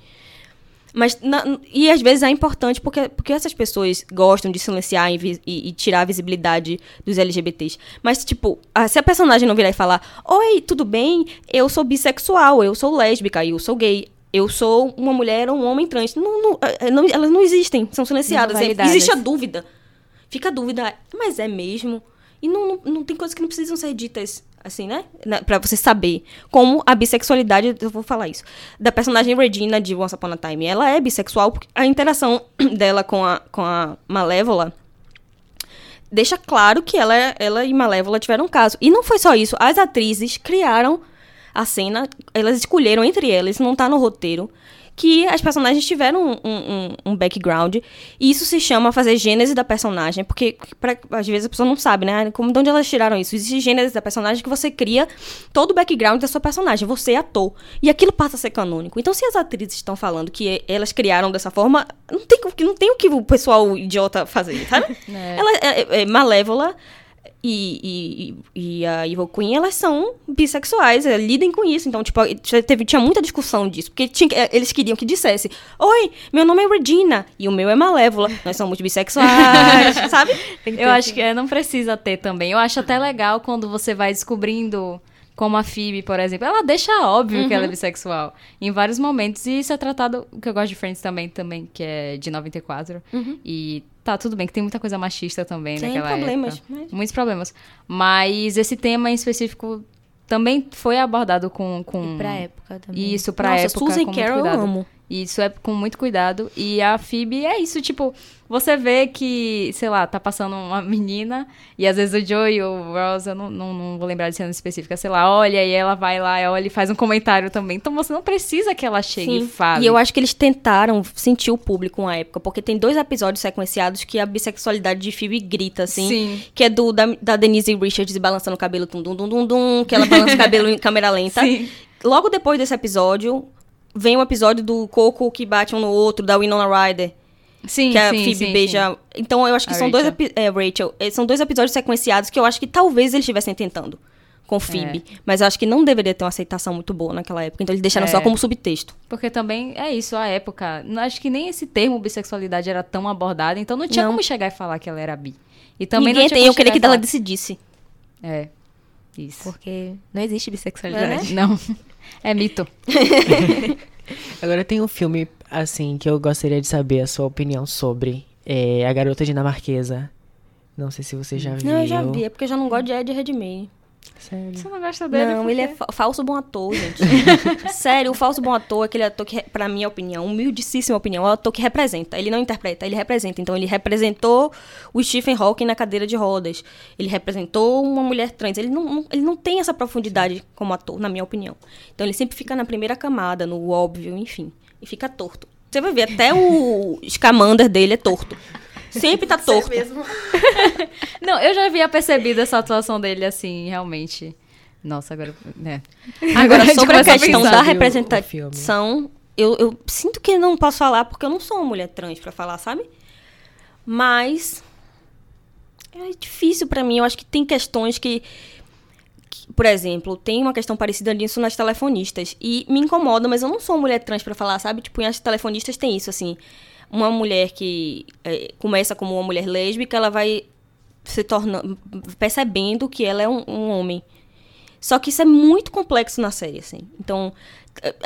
Mas, 0.92 1.18
na- 1.20 1.59
e 1.72 1.90
às 1.90 2.00
vezes 2.03 2.22
é 2.22 2.31
importante 2.31 2.81
porque, 2.81 3.09
porque 3.09 3.33
essas 3.33 3.55
pessoas 3.55 4.05
gostam 4.12 4.50
de 4.50 4.59
silenciar 4.59 5.12
e, 5.12 5.40
e- 5.46 5.68
e 5.68 5.72
tirar 5.72 6.00
a 6.00 6.05
visibilidade 6.05 6.79
dos 7.05 7.16
LGBTs. 7.18 7.79
Mas, 8.03 8.24
tipo, 8.24 8.59
ah, 8.74 8.88
se 8.88 8.98
a 8.98 9.03
personagem 9.03 9.46
não 9.48 9.55
virar 9.55 9.70
e 9.70 9.72
falar: 9.72 10.00
Oi, 10.29 10.61
tudo 10.61 10.85
bem? 10.85 11.24
Eu 11.53 11.68
sou 11.68 11.85
bissexual, 11.85 12.62
eu 12.64 12.74
sou 12.74 12.96
lésbica, 12.96 13.44
eu 13.44 13.59
sou 13.59 13.76
gay. 13.76 14.09
Eu 14.33 14.48
sou 14.48 14.94
uma 14.96 15.12
mulher 15.12 15.50
ou 15.50 15.57
um 15.57 15.64
homem 15.64 15.87
trans. 15.88 16.14
Não, 16.14 16.40
não, 16.42 16.59
eh, 16.62 16.90
não- 16.90 17.07
elas 17.09 17.31
não 17.31 17.40
existem, 17.42 17.88
são 17.90 18.05
silenciadas. 18.05 18.55
Não 18.85 18.90
existe 18.94 19.11
a 19.11 19.16
dúvida. 19.16 19.64
Fica 20.29 20.48
a 20.48 20.53
dúvida, 20.53 20.94
mas 21.18 21.40
é 21.40 21.48
mesmo? 21.48 22.00
E 22.40 22.48
não, 22.48 22.68
não, 22.68 22.81
não 22.92 23.05
tem 23.05 23.16
coisas 23.16 23.35
que 23.35 23.40
não 23.42 23.48
precisam 23.48 23.76
ser 23.76 23.92
ditas 23.92 24.44
assim, 24.62 24.87
né? 24.87 25.05
Pra 25.46 25.59
você 25.59 25.77
saber. 25.77 26.25
Como 26.51 26.83
a 26.87 26.94
bissexualidade, 26.94 27.77
eu 27.81 27.90
vou 27.90 28.03
falar 28.03 28.29
isso. 28.29 28.44
Da 28.79 28.92
personagem 28.92 29.37
Regina 29.37 29.81
de 29.81 29.94
Once 29.94 30.14
Upon 30.14 30.33
a 30.33 30.37
Time. 30.37 30.66
Ela 30.66 30.90
é 30.90 31.01
bissexual, 31.01 31.53
porque 31.53 31.68
a 31.75 31.87
interação 31.87 32.42
dela 32.77 33.03
com 33.03 33.25
a, 33.25 33.40
com 33.51 33.62
a 33.62 33.96
Malévola 34.07 34.73
deixa 36.11 36.37
claro 36.37 36.83
que 36.83 36.96
ela, 36.96 37.14
ela 37.38 37.64
e 37.64 37.73
Malévola 37.73 38.18
tiveram 38.18 38.44
um 38.44 38.49
caso. 38.49 38.77
E 38.81 38.90
não 38.90 39.03
foi 39.03 39.18
só 39.18 39.35
isso. 39.35 39.57
As 39.59 39.79
atrizes 39.79 40.37
criaram 40.37 41.01
a 41.55 41.64
cena, 41.64 42.09
elas 42.33 42.59
escolheram 42.59 43.05
entre 43.05 43.31
elas, 43.31 43.59
não 43.59 43.75
tá 43.75 43.88
no 43.88 43.99
roteiro, 43.99 44.51
que 45.01 45.27
as 45.29 45.41
personagens 45.41 45.87
tiveram 45.87 46.33
um, 46.33 46.37
um, 46.45 47.13
um 47.13 47.17
background. 47.17 47.77
E 47.77 48.31
isso 48.31 48.45
se 48.45 48.61
chama 48.61 48.93
fazer 48.93 49.17
gênese 49.17 49.55
da 49.55 49.65
personagem, 49.65 50.23
porque 50.23 50.59
pra- 50.79 50.95
às 51.13 51.27
vezes 51.27 51.47
a 51.47 51.49
pessoa 51.49 51.67
não 51.67 51.75
sabe, 51.75 52.05
né? 52.05 52.31
Como, 52.33 52.53
de 52.53 52.59
onde 52.59 52.69
elas 52.69 52.87
tiraram 52.87 53.17
isso? 53.17 53.35
Existe 53.35 53.61
gênese 53.61 53.95
da 53.95 54.03
personagem 54.03 54.43
que 54.43 54.49
você 54.51 54.71
cria 54.71 55.09
todo 55.55 55.71
o 55.71 55.75
background 55.75 56.21
da 56.21 56.29
sua 56.29 56.39
personagem, 56.41 56.87
você 56.87 57.13
é 57.13 57.17
ator. 57.17 57.55
E 57.83 57.89
aquilo 57.89 58.13
passa 58.13 58.37
a 58.37 58.39
ser 58.39 58.51
canônico. 58.51 59.01
Então, 59.01 59.15
se 59.15 59.25
as 59.25 59.37
atrizes 59.37 59.77
estão 59.77 59.97
falando 59.97 60.31
que 60.31 60.63
elas 60.69 60.93
criaram 60.93 61.31
dessa 61.33 61.51
forma, 61.51 61.87
não 62.13 62.21
tem, 62.21 62.39
o 62.45 62.53
que- 62.53 62.65
não 62.65 62.75
tem 62.75 62.91
o 62.91 62.97
que 62.97 63.09
o 63.09 63.23
pessoal 63.23 63.79
idiota 63.79 64.27
fazer, 64.27 64.67
sabe? 64.69 64.95
É. 65.11 65.37
Ela 65.39 65.51
é, 65.53 65.81
é- 65.81 66.03
é 66.03 66.05
Malévola 66.07 66.77
e, 67.42 68.35
e, 68.55 68.81
e 68.81 68.87
a 68.87 69.07
Evil 69.09 69.26
Queen, 69.26 69.55
elas 69.57 69.74
são 69.74 70.14
bissexuais, 70.29 71.07
é, 71.07 71.16
lidem 71.16 71.50
com 71.50 71.64
isso. 71.64 71.88
Então, 71.88 72.03
tipo, 72.03 72.20
teve, 72.66 72.85
tinha 72.85 73.00
muita 73.00 73.22
discussão 73.22 73.68
disso. 73.68 73.90
Porque 73.90 74.09
tinha, 74.09 74.29
que- 74.29 74.35
é, 74.35 74.48
eles 74.53 74.72
queriam 74.72 74.96
que 74.96 75.05
dissesse: 75.07 75.50
Oi, 75.79 76.11
meu 76.33 76.44
nome 76.44 76.62
é 76.62 76.66
Regina 76.68 77.24
e 77.38 77.48
o 77.48 77.53
meu 77.53 77.68
é 77.70 77.74
Malévola. 77.74 78.29
Nós 78.44 78.57
somos 78.57 78.81
bissexuais, 78.81 79.96
sabe? 80.11 80.33
Eu 80.66 80.90
acho 80.90 81.14
que 81.14 81.20
é, 81.20 81.33
não 81.35 81.46
precisa 81.48 81.96
ter 81.96 82.18
também. 82.18 82.53
Eu 82.53 82.59
acho 82.59 82.79
até 82.81 82.98
legal 82.98 83.40
quando 83.40 83.68
você 83.68 83.94
vai 83.94 84.12
descobrindo 84.12 85.00
como 85.37 85.57
a 85.57 85.62
Phoebe, 85.64 86.03
por 86.03 86.20
exemplo, 86.20 86.46
ela 86.46 86.62
deixa 86.62 86.92
óbvio 87.00 87.48
que 87.48 87.55
ela 87.55 87.62
é 87.62 87.64
Uhum. 87.64 87.70
bissexual 87.70 88.35
em 88.61 88.70
vários 88.70 88.98
momentos 88.98 89.46
e 89.46 89.61
isso 89.61 89.72
é 89.72 89.76
tratado, 89.79 90.26
o 90.31 90.38
que 90.38 90.46
eu 90.46 90.53
gosto 90.53 90.68
de 90.68 90.74
Friends 90.74 91.00
também, 91.00 91.31
também, 91.31 91.66
que 91.72 91.83
é 91.83 92.18
de 92.18 92.31
94 92.31 93.03
Uhum. 93.11 93.38
e 93.42 93.83
Tá, 94.03 94.17
tudo 94.17 94.35
bem, 94.35 94.47
que 94.47 94.53
tem 94.53 94.63
muita 94.63 94.79
coisa 94.81 94.97
machista 94.97 95.45
também 95.45 95.79
Tem 95.79 95.89
naquela 95.95 96.17
problemas, 96.17 96.57
época. 96.57 96.75
mas- 96.81 96.93
Muitos 96.93 97.13
problemas. 97.13 97.55
Mas 97.87 98.57
esse 98.57 98.77
tema 98.77 99.11
em 99.11 99.15
específico 99.15 99.85
também 100.27 100.67
foi 100.71 100.99
abordado 100.99 101.51
com... 101.51 101.83
com... 101.85 102.15
E 102.15 102.17
pra 102.17 102.33
época 102.35 102.81
também. 102.81 103.15
Isso, 103.15 103.33
pra 103.33 103.51
Nossa, 103.51 103.67
época, 103.67 103.79
Susan 103.93 104.13
Carroll 104.13 104.47
eu 104.47 104.61
amo. 104.61 104.87
E 105.11 105.23
Isso 105.23 105.42
é 105.42 105.49
com 105.49 105.75
muito 105.75 105.99
cuidado. 105.99 106.51
E 106.57 106.81
a 106.81 106.96
Phoebe 106.96 107.44
é 107.44 107.59
isso, 107.61 107.83
tipo, 107.83 108.14
você 108.49 108.77
vê 108.77 109.09
que, 109.09 109.73
sei 109.75 109.88
lá, 109.88 110.07
tá 110.07 110.20
passando 110.20 110.55
uma 110.55 110.81
menina, 110.81 111.49
e 111.77 111.85
às 111.87 111.96
vezes 111.96 112.23
o 112.23 112.25
Joey 112.25 112.57
e 112.57 112.62
o 112.62 112.92
Ross, 112.92 113.27
eu 113.27 113.35
não, 113.35 113.51
não, 113.51 113.75
não 113.75 113.99
vou 113.99 114.07
lembrar 114.07 114.31
de 114.31 114.37
cena 114.37 114.51
específica, 114.51 114.96
sei 114.96 115.11
lá, 115.11 115.29
olha, 115.29 115.64
e 115.64 115.70
ela 115.70 115.96
vai 115.96 116.20
lá, 116.20 116.51
olha 116.51 116.66
e 116.66 116.70
faz 116.70 116.90
um 116.90 116.94
comentário 116.94 117.51
também. 117.51 117.77
Então 117.77 117.92
você 117.92 118.12
não 118.12 118.23
precisa 118.23 118.73
que 118.73 118.87
ela 118.87 119.03
chegue 119.03 119.37
e 119.37 119.40
Sim. 119.42 119.49
fale. 119.49 119.85
E 119.85 119.87
eu 119.87 119.96
acho 119.96 120.14
que 120.14 120.20
eles 120.20 120.33
tentaram 120.33 121.03
sentir 121.14 121.51
o 121.51 121.59
público 121.59 122.05
na 122.05 122.16
época, 122.16 122.38
porque 122.38 122.62
tem 122.62 122.79
dois 122.79 122.96
episódios 122.96 123.40
sequenciados 123.40 124.05
que 124.05 124.18
a 124.18 124.27
bissexualidade 124.27 125.01
de 125.01 125.11
Phoebe 125.11 125.40
grita, 125.40 125.85
assim. 125.85 126.09
Sim. 126.09 126.42
Que 126.55 126.64
é 126.64 126.68
do 126.68 126.92
da, 126.92 127.07
da 127.20 127.37
Denise 127.37 127.75
Richards 127.75 128.16
balançando 128.16 128.55
o 128.55 128.59
cabelo 128.59 128.87
tum 128.87 129.03
dum 129.03 129.14
dum 129.16 129.29
dum 129.29 129.46
dum, 129.46 129.85
que 129.85 129.94
ela 129.94 130.07
balança 130.07 130.35
o 130.35 130.38
cabelo 130.38 130.68
em 130.68 130.79
câmera 130.79 131.11
lenta. 131.11 131.40
Sim. 131.40 131.68
Logo 132.03 132.29
depois 132.29 132.59
desse 132.59 132.73
episódio, 132.73 133.46
vem 133.94 134.16
o 134.16 134.22
episódio 134.22 134.62
do 134.64 134.87
Coco 134.88 135.31
que 135.31 135.44
bate 135.46 135.74
um 135.74 135.81
no 135.81 135.88
outro, 135.88 136.24
da 136.24 136.37
Winona 136.38 136.66
Ryder, 136.66 137.12
Sim, 137.66 137.90
que 137.90 137.98
a 137.98 138.11
sim, 138.11 138.18
Phoebe 138.24 138.35
sim, 138.37 138.53
beija. 138.53 138.96
Então 139.16 139.46
eu 139.46 139.55
acho 139.55 139.66
que 139.66 139.74
A 139.74 139.76
são 139.76 139.90
dois 139.90 140.05
Rachel. 140.05 140.26
epi- 140.26 140.33
é, 140.35 140.48
Rachel, 140.50 140.94
eh, 140.98 141.11
são 141.11 141.26
dois 141.26 141.40
episódios 141.40 141.72
sequenciados 141.72 142.31
que 142.31 142.38
eu 142.40 142.44
acho 142.44 142.59
que 142.59 142.66
talvez 142.66 143.12
eles 143.12 143.22
estivessem 143.24 143.55
tentando 143.55 143.98
com 144.46 144.59
Phoebe, 144.59 145.05
mas 145.24 145.40
eu 145.40 145.46
acho 145.46 145.57
que 145.59 145.64
não 145.66 145.85
deveria 145.85 146.12
ter 146.12 146.24
uma 146.24 146.29
aceitação 146.29 146.74
muito 146.74 146.92
boa 146.92 147.12
naquela 147.12 147.44
época, 147.44 147.62
então 147.62 147.72
eles 147.72 147.81
deixaram 147.83 148.07
É. 148.07 148.11
só 148.11 148.20
como 148.20 148.37
subtexto. 148.37 148.96
Porque 149.09 149.31
também 149.31 149.74
é 149.76 149.92
isso, 149.94 150.16
a 150.16 150.26
época. 150.26 150.83
não- 150.85 151.03
Acho 151.03 151.20
que 151.20 151.31
nem 151.31 151.48
esse 151.48 151.66
termo 151.68 151.98
bissexualidade 152.00 152.68
era 152.68 152.83
tão 152.83 153.07
abordado, 153.09 153.61
então 153.61 153.76
não 153.76 153.87
tinha 153.87 154.05
Não. 154.05 154.11
como 154.12 154.22
chegar 154.24 154.48
e 154.48 154.50
falar 154.50 154.79
que 154.81 154.88
ela 154.90 155.00
era 155.00 155.14
bi. 155.14 155.35
E 155.79 155.87
também 155.87 156.09
Ninguém 156.09 156.22
não 156.24 156.29
tinha 156.29 156.40
tem, 156.40 156.46
eu 156.48 156.55
queria 156.55 156.72
que 156.72 156.85
ela 156.85 156.98
decidisse. 156.98 157.59
É. 158.22 158.48
Isso. 159.16 159.44
Porque 159.44 159.92
não 160.12 160.22
existe 160.22 160.50
bissexualidade. 160.50 161.33
Não. 161.35 161.59
É 162.23 162.35
mito. 162.35 162.67
Agora 164.43 164.65
tem 164.65 164.81
um 164.81 164.89
filme, 164.89 165.29
assim, 165.51 165.97
que 165.99 166.09
eu 166.09 166.19
gostaria 166.19 166.61
de 166.61 166.67
saber 166.67 167.01
a 167.01 167.07
sua 167.07 167.27
opinião 167.27 167.65
sobre. 167.67 168.27
É 168.45 168.87
A 168.87 168.93
Garota 168.93 169.25
Dinamarquesa. 169.25 170.11
Não 170.77 170.91
sei 170.91 171.05
se 171.05 171.15
você 171.15 171.39
já 171.39 171.55
viu. 171.55 171.71
Não, 171.71 171.83
eu 171.83 171.87
já 171.87 172.03
vi, 172.03 172.25
é 172.25 172.29
porque 172.31 172.45
eu 172.45 172.49
já 172.49 172.57
não 172.57 172.69
gosto 172.69 172.87
de 172.87 172.93
Ed 172.93 173.13
Redmayne. 173.13 173.71
Sério. 174.21 174.57
Você 174.57 174.69
não 174.69 174.79
gosta 174.81 175.09
dele? 175.09 175.35
Não, 175.35 175.43
por 175.45 175.51
ele 175.51 175.63
é 175.63 175.69
fa- 175.69 175.87
falso 175.91 176.23
bom 176.23 176.37
ator, 176.37 176.75
gente. 176.75 177.03
Sério, 177.73 178.11
o 178.11 178.15
falso 178.15 178.41
bom 178.43 178.53
ator 178.53 178.85
é 178.85 178.87
aquele 178.87 179.05
ator 179.05 179.25
que, 179.25 179.43
pra 179.45 179.67
minha 179.69 179.89
opinião, 179.89 180.27
humildíssima 180.27 180.97
opinião, 180.97 181.27
é 181.27 181.31
o 181.31 181.33
ator 181.33 181.51
que 181.51 181.63
representa. 181.63 182.19
Ele 182.19 182.31
não 182.31 182.39
interpreta, 182.39 182.85
ele 182.85 182.95
representa. 182.95 183.41
Então, 183.41 183.57
ele 183.57 183.65
representou 183.67 184.53
o 184.93 185.03
Stephen 185.03 185.35
Hawking 185.39 185.65
na 185.65 185.75
cadeira 185.75 186.07
de 186.07 186.17
rodas. 186.17 186.63
Ele 186.99 187.09
representou 187.09 187.83
uma 187.83 188.03
mulher 188.03 188.31
trans. 188.33 188.59
Ele 188.59 188.69
não, 188.69 188.85
não- 188.85 189.07
ele 189.11 189.23
não 189.23 189.37
tem 189.37 189.59
essa 189.59 189.73
profundidade 189.73 190.45
como 190.55 190.73
ator, 190.75 191.01
na 191.01 191.09
minha 191.09 191.25
opinião. 191.25 191.57
Então, 191.95 192.07
ele 192.07 192.13
sempre 192.15 192.37
fica 192.37 192.55
na 192.55 192.65
primeira 192.67 192.95
camada, 192.95 193.47
no 193.47 193.71
óbvio, 193.71 194.17
enfim. 194.19 194.53
E 194.83 194.87
fica 194.87 195.09
torto. 195.09 195.49
Você 195.71 195.81
vai 195.81 195.93
ver, 195.93 196.13
até 196.13 196.35
o 196.35 196.99
Scamander 197.09 197.69
dele 197.69 197.95
é 197.95 197.97
torto. 197.97 198.37
Sempre 198.90 199.26
tá 199.26 199.38
torto. 199.38 199.70
Não, 201.22 201.40
eu 201.40 201.55
já 201.55 201.66
havia 201.66 201.88
percebido 201.88 202.40
essa 202.40 202.59
atuação 202.59 203.00
dele 203.00 203.24
assim, 203.24 203.68
realmente. 203.68 204.35
Nossa, 204.83 205.14
agora. 205.14 205.35
Né. 205.57 205.83
Agora, 206.35 206.74
sobre 206.74 206.96
a 206.96 207.05
questão 207.05 207.42
da 207.42 207.62
representação, 207.62 209.11
eu, 209.37 209.57
eu 209.59 209.79
sinto 209.87 210.20
que 210.20 210.38
não 210.38 210.57
posso 210.57 210.79
falar 210.79 211.05
porque 211.05 211.24
eu 211.24 211.31
não 211.31 211.40
sou 211.40 211.59
uma 211.59 211.66
mulher 211.66 211.88
trans 211.88 212.18
pra 212.18 212.33
falar, 212.33 212.59
sabe? 212.59 212.85
Mas 213.85 214.62
é 215.92 216.11
difícil 216.18 216.66
pra 216.66 216.83
mim. 216.83 216.98
Eu 216.98 217.05
acho 217.05 217.16
que 217.16 217.24
tem 217.24 217.44
questões 217.44 217.98
que, 217.98 218.22
que, 219.29 219.53
por 219.53 219.66
exemplo, 219.66 220.16
tem 220.16 220.40
uma 220.42 220.53
questão 220.53 220.76
parecida 220.76 221.12
nisso 221.12 221.40
nas 221.40 221.57
telefonistas 221.57 222.37
e 222.40 222.64
me 222.68 222.81
incomoda, 222.81 223.29
mas 223.29 223.42
eu 223.42 223.48
não 223.48 223.61
sou 223.61 223.76
uma 223.76 223.83
mulher 223.83 223.98
trans 224.00 224.22
pra 224.22 224.35
falar, 224.35 224.59
sabe? 224.59 224.81
Tipo, 224.83 225.03
as 225.03 225.20
telefonistas 225.20 225.76
tem 225.76 225.96
isso 225.96 226.11
assim. 226.11 226.37
Uma 226.90 227.11
mulher 227.11 227.53
que 227.53 228.05
é, 228.24 228.53
começa 228.59 228.94
como 228.94 229.14
uma 229.14 229.22
mulher 229.22 229.46
lésbica, 229.46 229.96
ela 229.96 230.11
vai 230.11 230.44
se 231.05 231.22
tornando 231.24 231.79
percebendo 232.18 232.88
que 232.88 233.05
ela 233.05 233.22
é 233.22 233.29
um- 233.29 233.44
um 233.46 233.70
homem. 233.70 234.03
Só 234.81 234.98
que 234.98 235.11
isso 235.11 235.22
é 235.22 235.24
muito 235.24 235.70
complexo 235.70 236.20
na 236.20 236.31
série, 236.31 236.59
assim. 236.59 236.81
Então, 236.98 237.33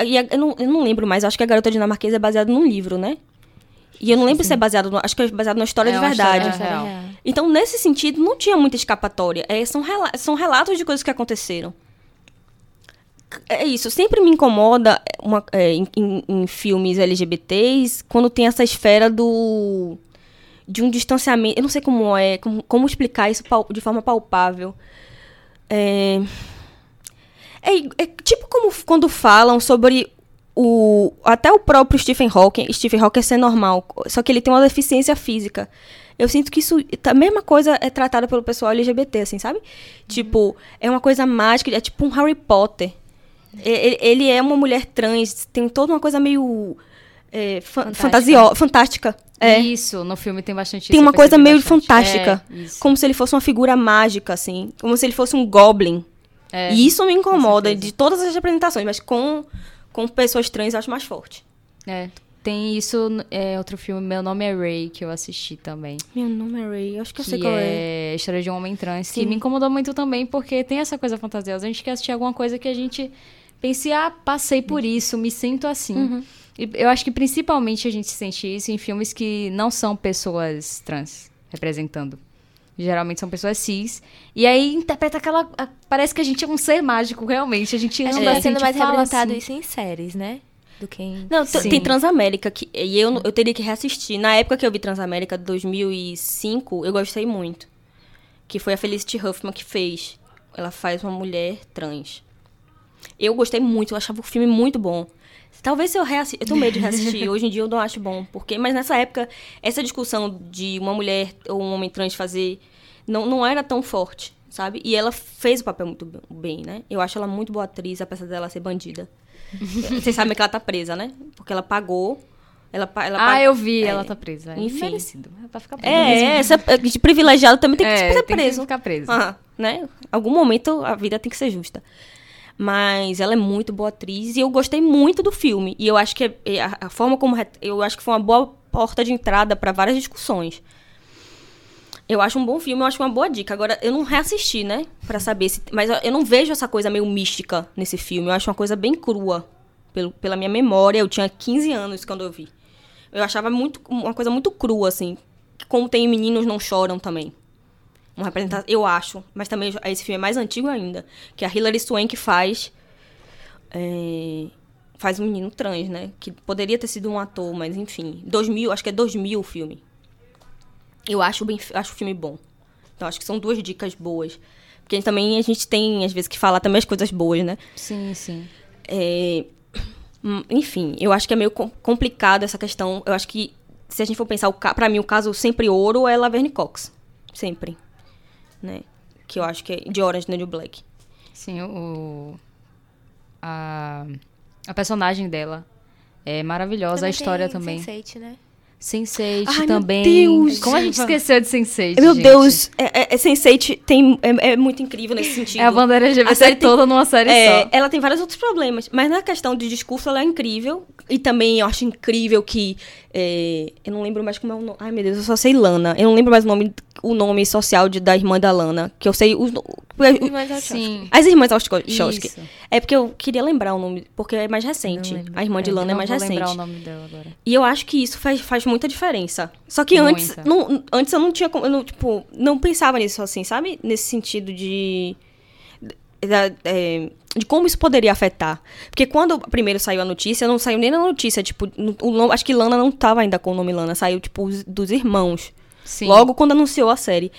e 0.04 0.18
a- 0.18 0.26
eu 0.30 0.38
não, 0.38 0.54
eu 0.58 0.68
não 0.68 0.82
lembro 0.82 1.06
mais, 1.06 1.24
acho 1.24 1.36
que 1.36 1.42
a 1.44 1.46
Garota 1.46 1.70
Dinamarquesa 1.70 2.16
é 2.16 2.18
baseada 2.18 2.52
num 2.52 2.66
livro, 2.66 2.98
né? 2.98 3.16
E 4.00 4.10
eu 4.10 4.16
não 4.16 4.24
lembro 4.24 4.44
se 4.44 4.52
é 4.52 4.56
baseado, 4.56 4.90
no, 4.90 4.98
acho 5.02 5.14
que 5.16 5.22
é 5.22 5.28
baseado 5.28 5.56
numa 5.56 5.64
história 5.64 5.90
É 5.90 5.92
de 5.94 6.00
verdade. 6.00 6.48
história 6.48 6.68
real. 6.70 6.86
Então, 7.24 7.48
nesse 7.48 7.78
sentido, 7.78 8.20
não 8.22 8.36
tinha 8.36 8.56
muita 8.56 8.76
escapatória. 8.76 9.46
É, 9.48 9.64
são, 9.64 9.80
rela 9.80 10.10
são 10.18 10.34
relatos 10.34 10.76
de 10.76 10.84
coisas 10.84 11.02
que 11.02 11.10
aconteceram. 11.10 11.72
É 13.48 13.64
isso, 13.64 13.90
sempre 13.90 14.20
me 14.20 14.30
incomoda 14.30 15.00
uma- 15.20 15.44
é, 15.50 15.72
em, 15.72 15.88
em- 16.28 16.46
filmes 16.46 16.98
LGBTs 16.98 18.04
quando 18.04 18.30
tem 18.30 18.46
essa 18.46 18.62
esfera 18.62 19.10
do. 19.10 19.98
de 20.68 20.82
um 20.82 20.90
distanciamento. 20.90 21.58
Eu 21.58 21.62
não 21.62 21.68
sei 21.68 21.80
como 21.80 22.16
é, 22.16 22.38
como, 22.38 22.62
como 22.62 22.86
explicar 22.86 23.30
isso 23.30 23.42
de 23.72 23.80
forma 23.80 24.00
palpável. 24.02 24.74
É, 25.68 26.20
é, 27.62 27.78
é 27.98 28.06
tipo 28.22 28.46
como 28.48 28.72
quando 28.86 29.08
falam 29.08 29.58
sobre 29.58 30.10
o. 30.54 31.12
Até 31.24 31.50
o 31.52 31.58
próprio 31.58 31.98
Stephen 31.98 32.30
Hawking. 32.32 32.72
Stephen 32.72 33.00
Hawking 33.00 33.20
é 33.20 33.22
ser 33.22 33.36
normal, 33.36 33.84
só 34.06 34.22
que 34.22 34.30
ele 34.30 34.40
tem 34.40 34.52
uma 34.52 34.60
deficiência 34.62 35.16
física. 35.16 35.68
Eu 36.16 36.28
sinto 36.28 36.52
que 36.52 36.60
isso. 36.60 36.76
A 37.04 37.14
mesma 37.14 37.42
coisa 37.42 37.76
é 37.80 37.90
tratada 37.90 38.28
pelo 38.28 38.42
pessoal 38.42 38.70
LGBT, 38.70 39.20
assim, 39.22 39.38
sabe? 39.38 39.60
Tipo, 40.06 40.56
é 40.80 40.88
uma 40.88 41.00
coisa 41.00 41.26
mágica, 41.26 41.74
é 41.74 41.80
tipo 41.80 42.04
um 42.06 42.10
Harry 42.10 42.34
Potter. 42.36 42.92
E- 43.64 43.68
Ele, 43.68 43.98
ele 44.00 44.30
é 44.30 44.40
uma 44.40 44.56
mulher 44.56 44.86
trans, 44.86 45.46
tem 45.52 45.68
toda 45.68 45.92
uma 45.92 46.00
coisa 46.00 46.18
meio. 46.18 46.76
É, 47.32 47.60
fa- 47.60 47.92
Fantástica. 47.92 48.54
fantástica. 48.54 49.16
É. 49.40 49.58
Isso, 49.58 50.04
no 50.04 50.16
filme 50.16 50.40
tem 50.40 50.54
bastante 50.54 50.90
Tem 50.90 51.00
uma 51.00 51.12
coisa 51.12 51.36
meio 51.36 51.56
bastante. 51.56 51.82
fantástica. 51.86 52.44
É. 52.50 52.64
Como 52.78 52.96
se 52.96 53.04
ele 53.04 53.12
fosse 53.14 53.34
uma 53.34 53.40
figura 53.40 53.76
mágica, 53.76 54.32
assim. 54.32 54.72
Como 54.80 54.96
se 54.96 55.04
ele 55.04 55.12
fosse 55.12 55.34
um 55.36 55.44
goblin. 55.44 56.04
É, 56.52 56.72
e 56.72 56.86
isso 56.86 57.04
me 57.04 57.12
incomoda 57.12 57.74
de 57.74 57.92
todas 57.92 58.20
as 58.22 58.32
representações, 58.32 58.84
mas 58.86 59.00
com, 59.00 59.44
com 59.92 60.06
pessoas 60.06 60.48
trans 60.48 60.72
eu 60.74 60.78
acho 60.78 60.88
mais 60.90 61.02
forte. 61.02 61.44
é. 61.86 62.08
Tem 62.44 62.76
isso, 62.76 63.08
é 63.30 63.56
outro 63.56 63.78
filme, 63.78 64.06
Meu 64.06 64.22
Nome 64.22 64.44
é 64.44 64.54
Ray, 64.54 64.90
que 64.90 65.02
eu 65.02 65.08
assisti 65.08 65.56
também. 65.56 65.96
Meu 66.14 66.28
nome 66.28 66.60
é 66.60 66.68
Ray, 66.68 66.96
eu 66.96 67.00
acho 67.00 67.14
que 67.14 67.22
eu 67.22 67.24
que 67.24 67.30
sei 67.30 67.40
qual 67.40 67.54
é. 67.56 68.12
é 68.12 68.14
história 68.16 68.42
de 68.42 68.50
um 68.50 68.54
homem 68.58 68.76
trans, 68.76 69.10
que 69.10 69.20
Sim. 69.20 69.26
me 69.26 69.34
incomodou 69.36 69.70
muito 69.70 69.94
também, 69.94 70.26
porque 70.26 70.62
tem 70.62 70.78
essa 70.78 70.98
coisa 70.98 71.16
fantasiosa. 71.16 71.64
A 71.64 71.68
gente 71.68 71.82
quer 71.82 71.92
assistir 71.92 72.12
alguma 72.12 72.34
coisa 72.34 72.58
que 72.58 72.68
a 72.68 72.74
gente 72.74 73.10
pense, 73.64 73.90
ah, 73.92 74.10
passei 74.10 74.60
por 74.60 74.84
isso, 74.84 75.16
me 75.16 75.30
sinto 75.30 75.66
assim. 75.66 75.94
Uhum. 75.96 76.24
E 76.58 76.68
eu 76.74 76.88
acho 76.90 77.02
que 77.02 77.10
principalmente 77.10 77.88
a 77.88 77.90
gente 77.90 78.10
sente 78.10 78.46
isso 78.46 78.70
em 78.70 78.76
filmes 78.76 79.12
que 79.14 79.48
não 79.50 79.70
são 79.70 79.96
pessoas 79.96 80.80
trans 80.84 81.30
representando. 81.48 82.18
Geralmente 82.76 83.20
são 83.20 83.30
pessoas 83.30 83.56
cis. 83.56 84.02
E 84.34 84.46
aí 84.46 84.74
interpreta 84.74 85.16
aquela. 85.18 85.48
a- 85.56 85.68
Parece 85.88 86.12
que 86.14 86.20
a 86.20 86.24
gente 86.24 86.44
é 86.44 86.48
um 86.48 86.56
ser 86.58 86.82
mágico, 86.82 87.24
realmente. 87.24 87.74
A 87.74 87.78
gente 87.78 88.02
Acho 88.02 88.18
anda, 88.18 88.26
que 88.26 88.32
tá 88.32 88.38
a 88.38 88.42
sendo 88.42 88.60
mais 88.60 88.76
representado 88.76 89.30
assim. 89.32 89.38
isso 89.38 89.52
em 89.52 89.62
séries, 89.62 90.14
né? 90.16 90.40
Do 90.80 90.88
que 90.88 91.00
em... 91.02 91.26
Não, 91.30 91.46
Sim. 91.46 91.68
tem 91.68 91.80
Transamérica, 91.80 92.50
que, 92.50 92.68
e 92.74 92.98
eu, 92.98 93.20
eu 93.24 93.30
teria 93.30 93.54
que 93.54 93.62
reassistir. 93.62 94.18
Na 94.18 94.34
época 94.34 94.56
que 94.56 94.66
eu 94.66 94.72
vi 94.72 94.80
Transamérica, 94.80 95.38
de 95.38 95.44
2005, 95.44 96.84
eu 96.84 96.92
gostei 96.92 97.24
muito. 97.24 97.68
Que 98.48 98.58
foi 98.58 98.72
a 98.72 98.76
Felicity 98.76 99.16
Huffman 99.24 99.52
que 99.52 99.64
fez. 99.64 100.18
Ela 100.56 100.72
faz 100.72 101.04
uma 101.04 101.12
mulher 101.12 101.58
trans. 101.72 102.23
Eu 103.18 103.34
gostei 103.34 103.60
muito, 103.60 103.92
eu 103.92 103.96
achava 103.96 104.20
o 104.20 104.22
filme 104.22 104.46
muito 104.46 104.78
bom. 104.78 105.06
Talvez 105.62 105.90
se 105.90 105.98
eu 105.98 106.02
reassistir. 106.04 106.40
Eu 106.42 106.46
tenho 106.46 106.58
medo 106.60 106.74
de 106.74 106.80
reassistir. 106.80 107.28
Hoje 107.30 107.46
em 107.46 107.50
dia 107.50 107.62
eu 107.62 107.68
não 107.68 107.78
acho 107.78 108.00
bom. 108.00 108.26
Porque, 108.32 108.58
mas 108.58 108.74
nessa 108.74 108.96
época, 108.96 109.28
essa 109.62 109.82
discussão 109.82 110.38
de 110.50 110.78
uma 110.80 110.92
mulher 110.92 111.32
ou 111.48 111.62
um 111.62 111.72
homem 111.72 111.88
trans 111.88 112.14
fazer. 112.14 112.58
Não, 113.06 113.24
não 113.26 113.44
era 113.46 113.62
tão 113.62 113.82
forte, 113.82 114.34
sabe? 114.50 114.80
E 114.84 114.96
ela 114.96 115.12
fez 115.12 115.60
o 115.60 115.64
papel 115.64 115.86
muito 115.86 116.10
bem, 116.30 116.62
né? 116.64 116.82
Eu 116.90 117.00
acho 117.00 117.16
ela 117.18 117.26
muito 117.26 117.52
boa 117.52 117.66
atriz, 117.66 118.00
apesar 118.00 118.26
dela 118.26 118.48
ser 118.48 118.60
bandida. 118.60 119.08
Vocês 119.52 120.16
sabem 120.16 120.34
que 120.34 120.40
ela 120.42 120.48
tá 120.48 120.58
presa, 120.58 120.96
né? 120.96 121.12
Porque 121.36 121.52
ela 121.52 121.62
pagou. 121.62 122.18
Ela, 122.72 122.90
ela 123.06 123.18
Ah, 123.18 123.26
pag- 123.34 123.44
eu 123.44 123.54
vi, 123.54 123.84
é, 123.84 123.88
ela 123.88 124.04
tá 124.04 124.16
presa. 124.16 124.56
enfim. 124.58 124.80
Merecido. 124.86 125.30
É 125.44 125.48
pra 125.48 125.60
ficar 125.60 125.76
presa. 125.78 125.94
É, 125.94 126.08
mesmo. 126.14 126.28
é, 126.28 126.36
essa, 126.38 126.56
de 126.78 126.98
privilegiado 126.98 127.60
também 127.60 127.76
tem 127.76 127.86
que 127.86 127.92
É, 127.92 127.96
ser 128.08 128.14
tem 128.14 128.36
que 128.36 128.42
preso. 128.42 128.62
ficar 128.62 128.78
preso. 128.80 129.12
Ah, 129.12 129.36
né? 129.56 129.88
Algum 130.10 130.30
momento 130.30 130.84
a 130.84 130.96
vida 130.96 131.16
tem 131.18 131.30
que 131.30 131.36
ser 131.36 131.50
justa. 131.50 131.80
Mas 132.56 133.18
ela 133.20 133.32
é 133.32 133.36
muito 133.36 133.72
boa 133.72 133.88
atriz 133.88 134.36
e 134.36 134.40
eu 134.40 134.48
gostei 134.48 134.80
muito 134.80 135.22
do 135.22 135.32
filme. 135.32 135.74
E 135.78 135.86
eu 135.86 135.96
acho 135.96 136.14
que 136.14 136.24
é- 136.44 136.60
a, 136.62 136.78
a 136.82 136.88
forma 136.88 137.16
como. 137.16 137.36
Eu 137.60 137.82
acho 137.82 137.96
que 137.96 138.02
foi 138.02 138.14
uma 138.14 138.20
boa 138.20 138.46
porta 138.70 139.04
de 139.04 139.12
entrada 139.12 139.56
para 139.56 139.72
várias 139.72 139.96
discussões. 139.96 140.62
Eu 142.08 142.20
acho 142.20 142.38
um 142.38 142.44
bom 142.44 142.60
filme, 142.60 142.82
eu 142.82 142.86
acho 142.86 143.02
uma 143.02 143.08
boa 143.08 143.28
dica. 143.28 143.54
Agora, 143.54 143.78
eu 143.82 143.90
não 143.90 144.02
reassisti, 144.02 144.62
né? 144.62 144.84
Pra 145.06 145.18
saber 145.18 145.48
se. 145.48 145.62
Mas 145.72 145.88
eu- 145.90 145.96
eu 145.96 146.12
não 146.12 146.24
vejo 146.24 146.52
essa 146.52 146.68
coisa 146.68 146.90
meio 146.90 147.06
mística 147.06 147.68
nesse 147.76 147.96
filme. 147.96 148.28
Eu 148.28 148.32
acho 148.32 148.48
uma 148.50 148.54
coisa 148.54 148.76
bem 148.76 148.94
crua. 148.94 149.48
Pelo, 149.92 150.10
pela 150.10 150.36
minha 150.36 150.48
memória, 150.50 150.98
eu 150.98 151.08
tinha 151.08 151.28
15 151.28 151.72
anos 151.72 152.04
quando 152.04 152.22
eu 152.24 152.30
vi. 152.30 152.48
Eu 153.12 153.22
achava 153.22 153.48
muito 153.48 153.80
uma 153.88 154.12
coisa 154.12 154.30
muito 154.30 154.50
crua, 154.50 154.88
assim. 154.88 155.16
como 155.68 155.88
tem 155.88 156.06
Meninos 156.08 156.44
Não 156.44 156.58
Choram 156.58 156.98
também. 156.98 157.32
Uma 158.16 158.26
representação, 158.26 158.64
eu 158.68 158.86
acho. 158.86 159.22
Mas 159.34 159.48
também 159.48 159.74
esse 159.84 160.04
filme 160.04 160.16
é 160.16 160.18
mais 160.18 160.36
antigo 160.36 160.68
ainda. 160.68 161.04
Que 161.36 161.44
a 161.44 161.50
Hilary 161.52 161.80
Swank 161.80 162.16
faz. 162.16 162.72
é, 163.70 164.46
faz 164.98 165.18
um 165.20 165.24
menino 165.24 165.50
trans, 165.50 165.88
né? 165.88 166.10
Que 166.20 166.30
poderia 166.30 166.78
ter 166.78 166.86
sido 166.86 167.10
um 167.10 167.18
ator, 167.18 167.52
mas 167.54 167.76
enfim. 167.76 168.22
2000, 168.24 168.70
acho 168.72 168.82
que 168.82 168.88
é 168.88 168.92
2000 168.92 169.40
o 169.40 169.42
filme. 169.42 169.82
Eu 171.08 171.20
acho, 171.20 171.44
bem, 171.44 171.58
acho 171.74 171.92
o 171.92 171.96
filme 171.96 172.14
bom. 172.14 172.38
Então 172.96 173.06
acho 173.08 173.18
que 173.18 173.24
são 173.24 173.38
duas 173.38 173.60
dicas 173.62 173.94
boas. 173.94 174.38
Porque 174.82 175.00
também 175.02 175.38
a 175.38 175.42
gente 175.42 175.66
tem, 175.66 176.04
às 176.04 176.12
vezes, 176.12 176.28
que 176.28 176.38
falar 176.38 176.60
também 176.60 176.78
as 176.78 176.84
coisas 176.84 177.10
boas, 177.10 177.42
né? 177.44 177.58
Sim, 177.74 178.12
sim. 178.14 178.46
É, 178.86 179.44
hum, 180.22 180.42
enfim, 180.50 180.94
eu 181.00 181.10
acho 181.12 181.26
que 181.26 181.32
é 181.34 181.36
meio 181.36 181.50
com- 181.50 181.70
complicado 181.82 182.42
essa 182.44 182.56
questão. 182.58 183.02
Eu 183.06 183.12
acho 183.14 183.26
que, 183.26 183.52
se 183.88 184.02
a 184.02 184.04
gente 184.04 184.16
for 184.16 184.26
pensar, 184.26 184.52
pra 184.52 184.88
mim, 184.88 184.98
o 184.98 185.04
caso 185.04 185.32
sempre 185.34 185.68
ouro 185.68 186.06
é 186.06 186.16
Laverne 186.16 186.50
Cox. 186.50 186.92
Sempre. 187.32 187.76
Né? 188.64 188.82
Que 189.26 189.38
eu 189.38 189.44
acho 189.44 189.62
que 189.62 189.72
é 189.72 189.76
de 189.90 190.00
Orange 190.02 190.26
New 190.30 190.46
Black. 190.46 190.82
Sim, 191.32 191.60
o. 191.62 192.38
A, 193.42 194.06
a 194.66 194.72
personagem 194.72 195.28
dela 195.28 195.66
é 196.24 196.42
maravilhosa, 196.42 197.06
a 197.06 197.10
história 197.10 197.46
tem 197.48 197.60
também. 197.60 197.78
Sense8, 197.78 198.18
né? 198.18 198.36
Sense8 198.84 199.44
Ai, 199.46 199.58
meu 199.60 199.66
também. 199.66 200.02
Deus! 200.02 200.58
Como 200.58 200.76
a 200.76 200.82
gente 200.82 200.98
esqueceu 201.00 201.40
de 201.40 201.46
Sense8? 201.46 201.98
Meu 202.00 202.12
gente? 202.14 202.22
Deus, 202.22 202.70
é, 202.76 203.00
é, 203.00 203.14
é 203.14 203.16
Sense8 203.16 203.78
tem, 203.86 204.18
é, 204.20 204.50
é 204.52 204.56
muito 204.56 204.82
incrível 204.82 205.16
nesse 205.16 205.32
sentido. 205.34 205.60
É 205.62 205.64
a 205.64 205.70
bandeira 205.72 206.04
LGBT 206.06 206.30
A 206.32 206.34
série 206.36 206.56
tem- 206.56 206.68
toda 206.68 206.84
numa 206.84 207.06
série 207.06 207.30
É, 207.30 207.62
só. 207.62 207.68
ela 207.72 207.88
tem 207.88 207.98
vários 207.98 208.20
outros 208.20 208.38
problemas, 208.38 208.90
mas 208.92 209.08
na 209.08 209.22
questão 209.22 209.56
de 209.56 209.68
discurso 209.70 210.10
ela 210.10 210.20
é 210.20 210.24
incrível. 210.24 210.84
E 211.08 211.18
também 211.18 211.60
eu 211.60 211.66
acho 211.66 211.84
incrível 211.84 212.42
que. 212.42 212.76
é, 213.12 213.72
eu 213.84 213.92
não 213.92 214.02
lembro 214.02 214.22
mais 214.22 214.38
como 214.38 214.52
é 214.52 214.56
o 214.56 214.60
nome. 214.60 214.76
Ai, 214.80 214.90
meu 214.92 215.02
Deus, 215.04 215.16
eu 215.18 215.22
só 215.22 215.36
sei 215.36 215.52
Lana. 215.54 215.94
Eu 215.98 216.04
não 216.08 216.14
lembro 216.14 216.30
mais 216.30 216.44
o 216.44 216.48
nome, 216.48 216.72
o 217.02 217.14
nome 217.14 217.44
social 217.46 217.88
de- 217.88 218.00
da 218.00 218.14
irmã 218.16 218.38
da 218.40 218.50
Lana. 218.52 218.90
Que 218.98 219.08
eu 219.08 219.12
sei. 219.12 219.34
Os, 219.34 219.52
eu 219.52 220.60
Sim. 220.60 221.06
as 221.10 221.26
irmãs. 221.26 221.50
Isso. 221.86 222.40
É 222.70 222.80
porque 222.80 222.96
eu 222.96 223.14
queria 223.16 223.42
lembrar 223.42 223.74
o 223.74 223.78
nome, 223.78 224.06
porque 224.16 224.34
é 224.34 224.48
mais 224.48 224.64
recente. 224.64 225.14
Não. 225.14 225.24
A 225.36 225.42
irmã 225.44 225.62
de 225.62 225.70
É, 225.70 225.72
Lana 225.72 225.90
é 225.90 225.94
não 225.94 225.98
mais 225.98 226.10
vou 226.10 226.18
recente. 226.18 226.32
lembrar 226.38 226.50
o 226.50 226.54
nome 226.54 226.74
dela 226.80 227.04
agora. 227.04 227.26
E 227.46 227.54
eu 227.54 227.62
acho 227.62 227.86
que 227.86 228.02
isso 228.02 228.18
faz, 228.18 228.40
faz 228.40 228.64
muita 228.74 228.88
diferença. 228.88 229.50
Só 229.68 229.84
que 229.84 229.96
antes, 229.98 230.26
Muita. 230.36 230.44
não, 230.48 230.82
antes 230.92 231.12
eu 231.12 231.18
não 231.20 231.32
tinha 231.32 231.48
como, 231.48 231.66
eu 231.66 231.70
não, 231.70 231.84
tipo, 231.84 232.24
não 232.32 232.58
pensava 232.58 232.98
nisso 232.98 233.22
assim, 233.22 233.44
sabe? 233.44 233.78
Nesse 233.82 234.04
sentido 234.04 234.52
de 234.52 235.16
da- 236.20 236.50
é, 236.64 237.10
de 237.36 237.44
como 237.46 237.66
isso 237.66 237.78
poderia 237.78 238.10
afetar. 238.12 238.60
Porque 238.90 239.06
quando 239.06 239.38
primeiro 239.38 239.78
saiu 239.78 240.00
a 240.00 240.04
notícia, 240.04 240.48
não 240.48 240.58
saiu 240.58 240.78
nem 240.78 240.90
na 240.90 240.98
notícia, 240.98 241.42
tipo, 241.42 241.70
o 242.02 242.32
acho 242.32 242.44
que 242.44 242.54
Lana 242.54 242.76
não 242.76 242.90
tava 242.90 243.20
ainda 243.20 243.38
com 243.38 243.52
o 243.52 243.54
nome 243.54 243.72
Lana, 243.72 243.94
saiu 243.94 244.20
tipo 244.20 244.44
os- 244.44 244.64
dos 244.64 244.90
irmãos. 244.90 245.52
Sim. 245.84 246.06
Logo 246.06 246.34
quando 246.34 246.52
anunciou 246.52 246.88
a 246.88 246.96
série. 246.96 247.30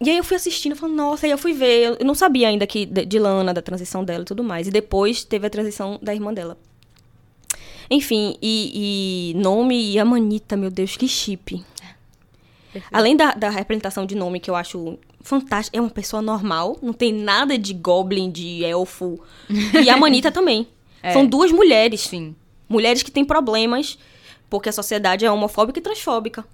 E 0.00 0.10
aí 0.10 0.16
eu 0.16 0.24
fui 0.24 0.36
assistindo, 0.36 0.76
falando, 0.76 0.96
nossa, 0.96 1.26
aí 1.26 1.30
eu 1.32 1.38
fui 1.38 1.52
ver, 1.52 1.96
eu 1.98 2.06
não 2.06 2.14
sabia 2.14 2.48
ainda 2.48 2.66
que 2.66 2.84
de, 2.84 3.04
de 3.06 3.18
Lana, 3.18 3.52
da 3.54 3.62
transição 3.62 4.04
dela 4.04 4.22
e 4.22 4.24
tudo 4.26 4.44
mais. 4.44 4.68
E 4.68 4.70
depois 4.70 5.24
teve 5.24 5.46
a 5.46 5.50
transição 5.50 5.98
da 6.02 6.14
irmã 6.14 6.32
dela. 6.32 6.56
Enfim, 7.90 8.36
e, 8.40 9.32
e 9.32 9.38
nome 9.38 9.92
e 9.92 9.98
a 9.98 10.04
Manita, 10.04 10.56
meu 10.56 10.70
Deus, 10.70 10.96
que 10.96 11.08
chip. 11.08 11.64
Além 12.92 13.16
da, 13.16 13.32
da 13.32 13.50
representação 13.50 14.04
de 14.04 14.14
nome 14.14 14.40
que 14.40 14.50
eu 14.50 14.56
acho 14.56 14.98
fantástica, 15.20 15.76
é 15.76 15.80
uma 15.80 15.90
pessoa 15.90 16.20
normal, 16.20 16.76
não 16.82 16.92
tem 16.92 17.12
nada 17.12 17.56
de 17.56 17.72
goblin, 17.72 18.30
de 18.30 18.64
elfo. 18.64 19.18
E 19.82 19.88
a 19.90 19.96
Manita 19.96 20.30
também. 20.30 20.66
É. 21.02 21.12
São 21.12 21.26
duas 21.26 21.52
mulheres. 21.52 22.02
Sim. 22.02 22.34
Mulheres 22.68 23.02
que 23.02 23.10
têm 23.10 23.24
problemas, 23.24 23.98
porque 24.48 24.68
a 24.68 24.72
sociedade 24.72 25.24
é 25.24 25.30
homofóbica 25.30 25.78
e 25.78 25.82
transfóbica. 25.82 26.44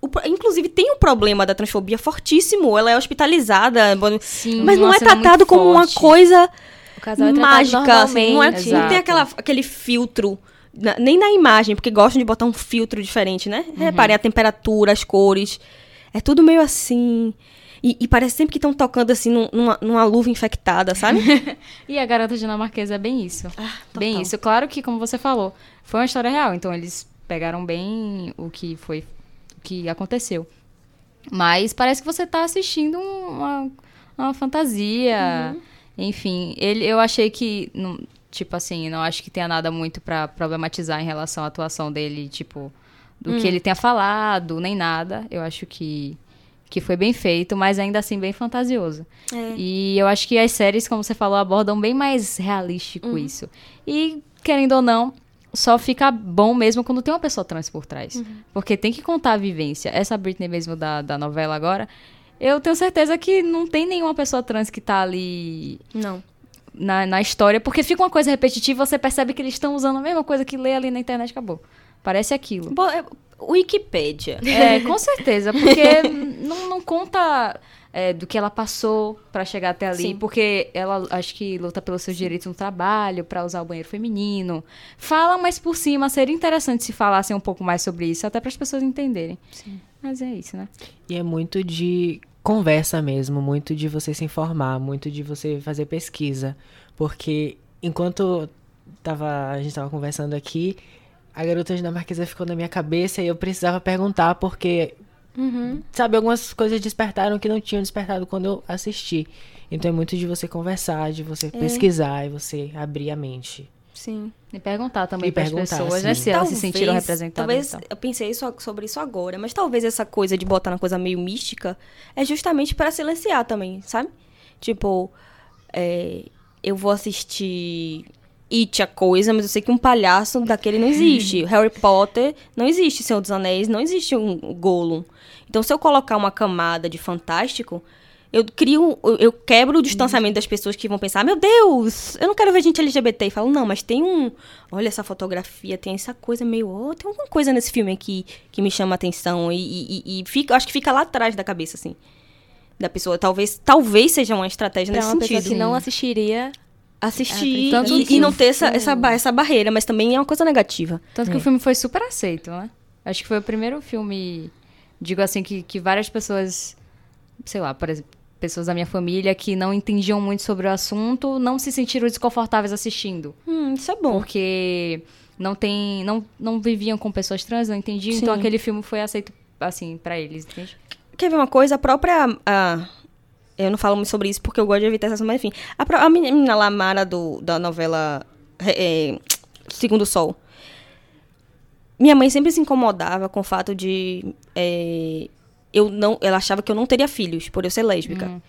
O 0.00 0.10
inclusive, 0.26 0.68
tem 0.68 0.92
um 0.92 0.96
problema 0.96 1.46
da 1.46 1.54
transfobia 1.54 1.96
fortíssimo. 1.96 2.76
Ela 2.76 2.90
é 2.90 2.96
hospitalizada, 2.96 3.96
Sim, 4.20 4.62
mas 4.62 4.78
não 4.78 4.86
uma 4.86 4.96
é 4.96 4.98
muito 4.98 5.04
tratado 5.04 5.46
como 5.46 5.70
uma 5.70 5.86
forte. 5.86 5.94
coisa 5.94 6.50
O 6.98 7.00
casal 7.00 7.28
é 7.28 7.32
mágica, 7.32 8.02
assim, 8.02 8.34
não, 8.34 8.42
é, 8.42 8.50
não 8.50 8.88
tem 8.88 8.98
aquela, 8.98 9.22
aquele 9.22 9.62
filtro, 9.62 10.38
na- 10.76 10.96
nem 10.98 11.18
na 11.18 11.30
imagem, 11.32 11.74
porque 11.74 11.90
gostam 11.90 12.18
de 12.18 12.24
botar 12.24 12.44
um 12.44 12.52
filtro 12.52 13.02
diferente, 13.02 13.48
né? 13.48 13.64
Uhum. 13.68 13.74
Reparem 13.76 14.14
a 14.14 14.18
temperatura, 14.18 14.92
as 14.92 15.04
cores, 15.04 15.60
é 16.12 16.20
tudo 16.20 16.42
meio 16.42 16.60
assim. 16.60 17.32
E, 17.82 17.96
e 18.00 18.08
parece 18.08 18.36
sempre 18.36 18.52
que 18.52 18.58
estão 18.58 18.72
tocando 18.72 19.10
assim 19.10 19.30
num- 19.30 19.48
numa, 19.52 19.78
numa 19.82 20.04
luva 20.04 20.30
infectada, 20.30 20.94
sabe? 20.94 21.20
E 21.88 21.98
a 21.98 22.06
garota 22.06 22.36
dinamarquesa 22.36 22.94
é 22.94 22.98
bem 22.98 23.24
isso. 23.24 23.46
bem 23.48 23.66
Ah, 23.66 23.78
total. 23.92 24.22
isso. 24.22 24.38
Claro 24.38 24.68
que, 24.68 24.82
como 24.82 24.98
você 24.98 25.18
falou, 25.18 25.54
foi 25.82 26.00
uma 26.00 26.06
história 26.06 26.30
real. 26.30 26.54
Então, 26.54 26.72
eles 26.72 27.06
pegaram 27.28 27.64
bem 27.64 28.32
o 28.38 28.48
que 28.48 28.74
foi, 28.76 29.00
o 29.58 29.60
que 29.62 29.86
aconteceu. 29.88 30.46
Mas 31.30 31.72
parece 31.74 32.00
que 32.02 32.06
você 32.06 32.26
tá 32.26 32.44
assistindo 32.44 32.98
uma, 32.98 33.70
uma 34.16 34.34
fantasia. 34.34 35.52
Uhum. 35.54 35.60
Enfim, 35.98 36.54
ele, 36.56 36.84
eu 36.84 36.98
achei 36.98 37.28
que, 37.30 37.70
não- 37.74 37.98
tipo 38.34 38.56
assim, 38.56 38.90
não 38.90 39.00
acho 39.00 39.22
que 39.22 39.30
tenha 39.30 39.46
nada 39.48 39.70
muito 39.70 40.00
pra 40.00 40.26
problematizar 40.28 41.00
em 41.00 41.04
relação 41.04 41.44
à 41.44 41.46
atuação 41.46 41.90
dele, 41.92 42.28
tipo, 42.28 42.72
do 43.20 43.32
Hum. 43.32 43.38
que 43.40 43.46
ele 43.46 43.60
tenha 43.60 43.74
falado, 43.76 44.60
nem 44.60 44.74
nada. 44.76 45.24
Eu 45.30 45.40
acho 45.40 45.64
que, 45.66 46.18
que 46.68 46.80
foi 46.80 46.96
bem 46.96 47.12
feito, 47.12 47.56
mas 47.56 47.78
ainda 47.78 47.98
assim 48.00 48.18
bem 48.18 48.32
fantasioso. 48.32 49.06
É. 49.32 49.54
E 49.56 49.98
eu 49.98 50.06
acho 50.06 50.26
que 50.26 50.36
as 50.36 50.50
séries, 50.52 50.88
como 50.88 51.02
você 51.04 51.14
falou, 51.14 51.36
abordam 51.38 51.80
bem 51.80 51.94
mais 51.94 52.36
realístico 52.36 53.08
Uhum. 53.08 53.18
isso. 53.18 53.48
E, 53.86 54.22
querendo 54.42 54.72
ou 54.72 54.82
não, 54.82 55.14
só 55.52 55.78
fica 55.78 56.10
bom 56.10 56.52
mesmo 56.52 56.82
quando 56.82 57.00
tem 57.00 57.14
uma 57.14 57.20
pessoa 57.20 57.44
trans 57.44 57.70
por 57.70 57.86
trás. 57.86 58.16
Uhum. 58.16 58.24
Porque 58.52 58.76
tem 58.76 58.92
que 58.92 59.00
contar 59.02 59.34
a 59.34 59.36
vivência. 59.36 59.88
Essa 59.90 60.18
Britney 60.18 60.48
mesmo 60.48 60.74
da, 60.74 61.00
da 61.00 61.16
novela 61.16 61.54
agora, 61.54 61.88
eu 62.40 62.60
tenho 62.60 62.74
certeza 62.74 63.16
que 63.16 63.40
não 63.42 63.64
tem 63.66 63.86
nenhuma 63.86 64.12
pessoa 64.14 64.42
trans 64.42 64.68
que 64.68 64.80
tá 64.80 65.00
ali 65.02 65.78
Não. 65.94 66.20
Na, 66.74 67.06
na 67.06 67.20
história, 67.20 67.60
porque 67.60 67.82
fica 67.82 68.02
uma 68.02 68.10
coisa 68.10 68.30
repetitiva, 68.30 68.84
você 68.84 68.98
percebe 68.98 69.32
que 69.32 69.40
eles 69.40 69.54
estão 69.54 69.74
usando 69.76 69.98
a 69.98 70.00
mesma 70.02 70.24
coisa 70.24 70.44
que 70.44 70.56
lê 70.56 70.74
ali 70.74 70.90
na 70.90 70.98
internet, 70.98 71.30
acabou. 71.30 71.62
Parece 72.02 72.34
aquilo. 72.34 72.70
Bo- 72.70 72.88
é, 72.90 73.04
Wikipédia. 73.40 74.40
É, 74.44 74.80
com 74.80 74.98
certeza, 74.98 75.52
porque 75.52 76.02
não, 76.42 76.68
não 76.68 76.80
conta 76.80 77.58
é, 77.92 78.12
do 78.12 78.26
que 78.26 78.36
ela 78.36 78.50
passou 78.50 79.18
pra 79.32 79.44
chegar 79.44 79.70
até 79.70 79.86
ali, 79.86 80.02
Sim. 80.02 80.16
porque 80.16 80.70
ela 80.74 81.06
acho 81.10 81.34
que 81.34 81.56
luta 81.58 81.80
pelos 81.80 82.02
seus 82.02 82.16
direitos 82.16 82.46
no 82.46 82.54
trabalho, 82.54 83.24
pra 83.24 83.44
usar 83.44 83.62
o 83.62 83.64
banheiro 83.64 83.88
feminino. 83.88 84.64
Fala 84.98 85.38
mais 85.38 85.58
por 85.58 85.76
cima, 85.76 86.08
seria 86.08 86.34
interessante 86.34 86.82
se 86.84 86.92
falassem 86.92 87.34
um 87.36 87.40
pouco 87.40 87.62
mais 87.62 87.82
sobre 87.82 88.06
isso, 88.06 88.26
até 88.26 88.40
para 88.40 88.48
as 88.48 88.56
pessoas 88.56 88.82
entenderem. 88.82 89.38
Mas 90.02 90.20
é 90.20 90.26
isso, 90.34 90.56
né? 90.56 90.68
E 91.08 91.14
é 91.16 91.22
muito 91.22 91.62
de 91.62 92.20
conversa 92.44 93.00
mesmo, 93.00 93.40
muito 93.40 93.74
de 93.74 93.88
você 93.88 94.12
se 94.12 94.22
informar, 94.22 94.78
muito 94.78 95.10
de 95.10 95.22
você 95.22 95.58
fazer 95.60 95.86
pesquisa. 95.86 96.54
Porque 96.94 97.56
enquanto 97.82 98.48
tava, 99.02 99.50
a 99.50 99.62
gente 99.62 99.74
tava 99.74 99.88
conversando 99.88 100.34
aqui, 100.34 100.76
a 101.34 101.44
garota 101.44 101.74
dinamarquesa 101.74 102.26
ficou 102.26 102.46
na 102.46 102.54
minha 102.54 102.68
cabeça 102.68 103.22
e 103.22 103.26
eu 103.26 103.34
precisava 103.34 103.80
perguntar 103.80 104.34
porque, 104.36 104.94
sabe, 105.90 106.16
algumas 106.16 106.52
coisas 106.52 106.80
despertaram 106.80 107.38
que 107.38 107.48
não 107.48 107.60
tinham 107.60 107.82
despertado 107.82 108.26
quando 108.26 108.44
eu 108.44 108.64
assisti. 108.68 109.26
Então 109.70 109.88
é 109.88 109.92
muito 109.92 110.14
de 110.16 110.26
você 110.26 110.46
conversar, 110.46 111.12
de 111.12 111.22
você 111.22 111.50
pesquisar 111.50 112.26
e 112.26 112.28
você 112.28 112.70
abrir 112.74 113.10
a 113.10 113.16
mente. 113.16 113.68
Sim. 113.94 114.32
E 114.52 114.58
perguntar 114.58 115.06
também 115.06 115.30
para 115.32 115.44
as 115.44 115.52
pessoas, 115.52 116.02
né? 116.02 116.14
Se 116.14 116.28
elas 116.28 116.48
se 116.48 116.56
sentiram 116.56 116.86
Talvez- 116.94 117.04
representadas. 117.06 117.34
Talvez, 117.46 117.68
e 117.68 117.70
tal. 117.72 117.80
eu 117.90 117.96
pensei 117.96 118.28
isso- 118.28 118.54
sobre 118.58 118.84
isso 118.86 118.98
agora, 119.00 119.38
mas 119.38 119.52
talvez 119.54 119.84
essa 119.84 120.04
coisa 120.04 120.36
de 120.36 120.44
botar 120.44 120.70
na 120.70 120.78
coisa 120.78 120.98
meio 120.98 121.18
mística 121.18 121.78
é 122.16 122.24
justamente 122.24 122.74
para 122.74 122.90
silenciar 122.90 123.44
também, 123.44 123.80
sabe? 123.82 124.08
Tipo, 124.60 125.10
é, 125.72 126.24
eu 126.62 126.74
vou 126.76 126.90
assistir 126.90 128.04
It 128.52 128.82
a 128.82 128.86
coisa, 128.86 129.32
mas 129.32 129.44
eu 129.44 129.48
sei 129.48 129.62
que 129.62 129.70
um 129.70 129.78
palhaço 129.78 130.40
daquele 130.40 130.78
não 130.78 130.86
existe. 130.88 131.42
Harry 131.46 131.70
Potter 131.70 132.34
não 132.56 132.66
existe, 132.66 133.02
Senhor 133.02 133.20
dos 133.20 133.30
Anéis 133.30 133.68
não 133.68 133.80
existe 133.80 134.14
um 134.16 134.36
Gollum. 134.54 135.02
Então, 135.48 135.62
se 135.62 135.72
eu 135.72 135.78
colocar 135.78 136.16
uma 136.16 136.30
camada 136.30 136.88
de 136.88 136.98
fantástico, 136.98 137.82
eu 138.34 138.44
crio, 138.44 138.98
eu- 139.18 139.32
quebro 139.32 139.78
o 139.78 139.82
distanciamento 139.82 140.34
das 140.34 140.46
pessoas 140.46 140.74
que 140.76 140.88
vão 140.88 140.98
pensar, 140.98 141.24
meu 141.24 141.36
Deus, 141.36 142.16
eu 142.20 142.26
não 142.28 142.34
quero 142.34 142.52
ver 142.52 142.62
gente 142.62 142.80
LGBT. 142.80 143.26
E 143.26 143.30
falo, 143.30 143.50
não, 143.50 143.64
mas 143.64 143.82
tem 143.82 144.02
um, 144.02 144.30
olha 144.72 144.88
essa 144.88 145.04
fotografia, 145.04 145.78
tem 145.78 145.94
essa 145.94 146.12
coisa 146.12 146.44
meio, 146.44 146.68
oh, 146.68 146.94
tem 146.94 147.08
alguma 147.08 147.26
coisa 147.28 147.52
nesse 147.52 147.70
filme 147.70 147.92
aqui 147.92 148.26
que 148.50 148.60
me 148.60 148.70
chama 148.70 148.94
a 148.94 148.96
atenção 148.96 149.52
e, 149.52 149.56
e, 150.04 150.20
e- 150.20 150.24
fica, 150.26 150.56
acho 150.56 150.66
que 150.66 150.72
fica 150.72 150.90
lá 150.92 151.02
atrás 151.02 151.34
da 151.36 151.44
cabeça, 151.44 151.76
assim, 151.76 151.94
da 152.78 152.88
pessoa. 152.88 153.16
Talvez, 153.16 153.60
talvez 153.64 154.12
seja 154.12 154.34
uma 154.34 154.46
estratégia 154.46 154.92
Pra 154.92 155.00
nesse 155.02 155.14
uma 155.14 155.20
pessoa 155.20 155.40
sentido. 155.40 155.52
que 155.52 155.58
não 155.58 155.74
assistiria. 155.74 156.52
Assistir 157.00 157.70
Tanto 157.70 157.92
e, 158.00 158.06
que 158.06 158.14
e 158.16 158.20
não 158.20 158.32
ter 158.32 158.46
essa, 158.46 158.68
essa, 158.68 158.98
essa 159.12 159.30
barreira, 159.30 159.70
mas 159.70 159.84
também 159.84 160.14
é 160.16 160.18
uma 160.18 160.24
coisa 160.24 160.42
negativa. 160.44 161.00
Tanto 161.12 161.30
que 161.30 161.36
o 161.36 161.40
filme 161.40 161.58
foi 161.58 161.74
super 161.74 162.00
aceito, 162.02 162.50
né? 162.50 162.70
Acho 163.04 163.20
que 163.22 163.28
foi 163.28 163.38
o 163.38 163.42
primeiro 163.42 163.82
filme, 163.82 164.50
digo 164.98 165.20
assim, 165.20 165.42
que, 165.42 165.62
que 165.62 165.78
várias 165.78 166.08
pessoas, 166.08 166.74
sei 167.44 167.60
lá, 167.60 167.74
por 167.74 167.90
exemplo, 167.90 168.10
pessoas 168.44 168.66
da 168.66 168.74
minha 168.74 168.84
família 168.86 169.34
que 169.34 169.56
não 169.56 169.72
entendiam 169.72 170.20
muito 170.20 170.42
sobre 170.42 170.66
o 170.66 170.70
assunto, 170.70 171.38
não 171.38 171.58
se 171.58 171.72
sentiram 171.72 172.06
desconfortáveis 172.06 172.72
assistindo. 172.72 173.34
Hum, 173.46 173.72
isso 173.74 173.90
é 173.90 173.96
bom. 173.96 174.12
Porque 174.18 175.00
não 175.38 175.54
tem. 175.54 176.04
Não, 176.04 176.22
não 176.38 176.60
viviam 176.60 176.98
com 176.98 177.10
pessoas 177.10 177.42
trans, 177.44 177.68
não 177.68 177.76
entendiam, 177.76 178.16
então 178.18 178.34
aquele 178.34 178.58
filme 178.58 178.82
foi 178.82 179.00
aceito 179.00 179.32
assim, 179.58 179.98
pra 180.02 180.18
eles, 180.20 180.44
entende? 180.44 180.76
Quer 181.16 181.30
ver 181.30 181.36
uma 181.36 181.46
coisa? 181.46 181.76
A 181.76 181.78
própria. 181.78 182.36
a- 182.44 182.86
eu 183.56 183.70
não 183.70 183.78
falo 183.78 183.94
muito 183.96 184.08
sobre 184.08 184.28
isso 184.28 184.42
porque 184.42 184.58
eu 184.60 184.66
gosto 184.66 184.80
de 184.80 184.86
evitar 184.86 185.06
essa 185.12 185.24
mas 185.24 185.36
enfim. 185.36 185.52
A, 185.78 185.86
pró- 185.86 185.98
a 185.98 186.10
menina 186.10 186.54
lá, 186.56 186.68
Mara, 186.70 187.04
do, 187.06 187.40
da 187.40 187.56
novela 187.58 188.26
é, 188.58 189.16
Segundo 189.68 190.04
Sol. 190.04 190.36
Minha 191.98 192.14
mãe 192.16 192.28
sempre 192.28 192.50
se 192.50 192.60
incomodava 192.60 193.28
com 193.28 193.40
o 193.40 193.44
fato 193.44 193.74
de. 193.74 194.24
é, 194.54 195.28
eu 195.74 195.90
não, 195.90 196.16
ela 196.20 196.36
achava 196.36 196.62
que 196.62 196.70
eu 196.70 196.76
não 196.76 196.86
teria 196.86 197.08
filhos, 197.08 197.48
por 197.48 197.64
eu 197.64 197.70
ser 197.70 197.82
lésbica. 197.82 198.40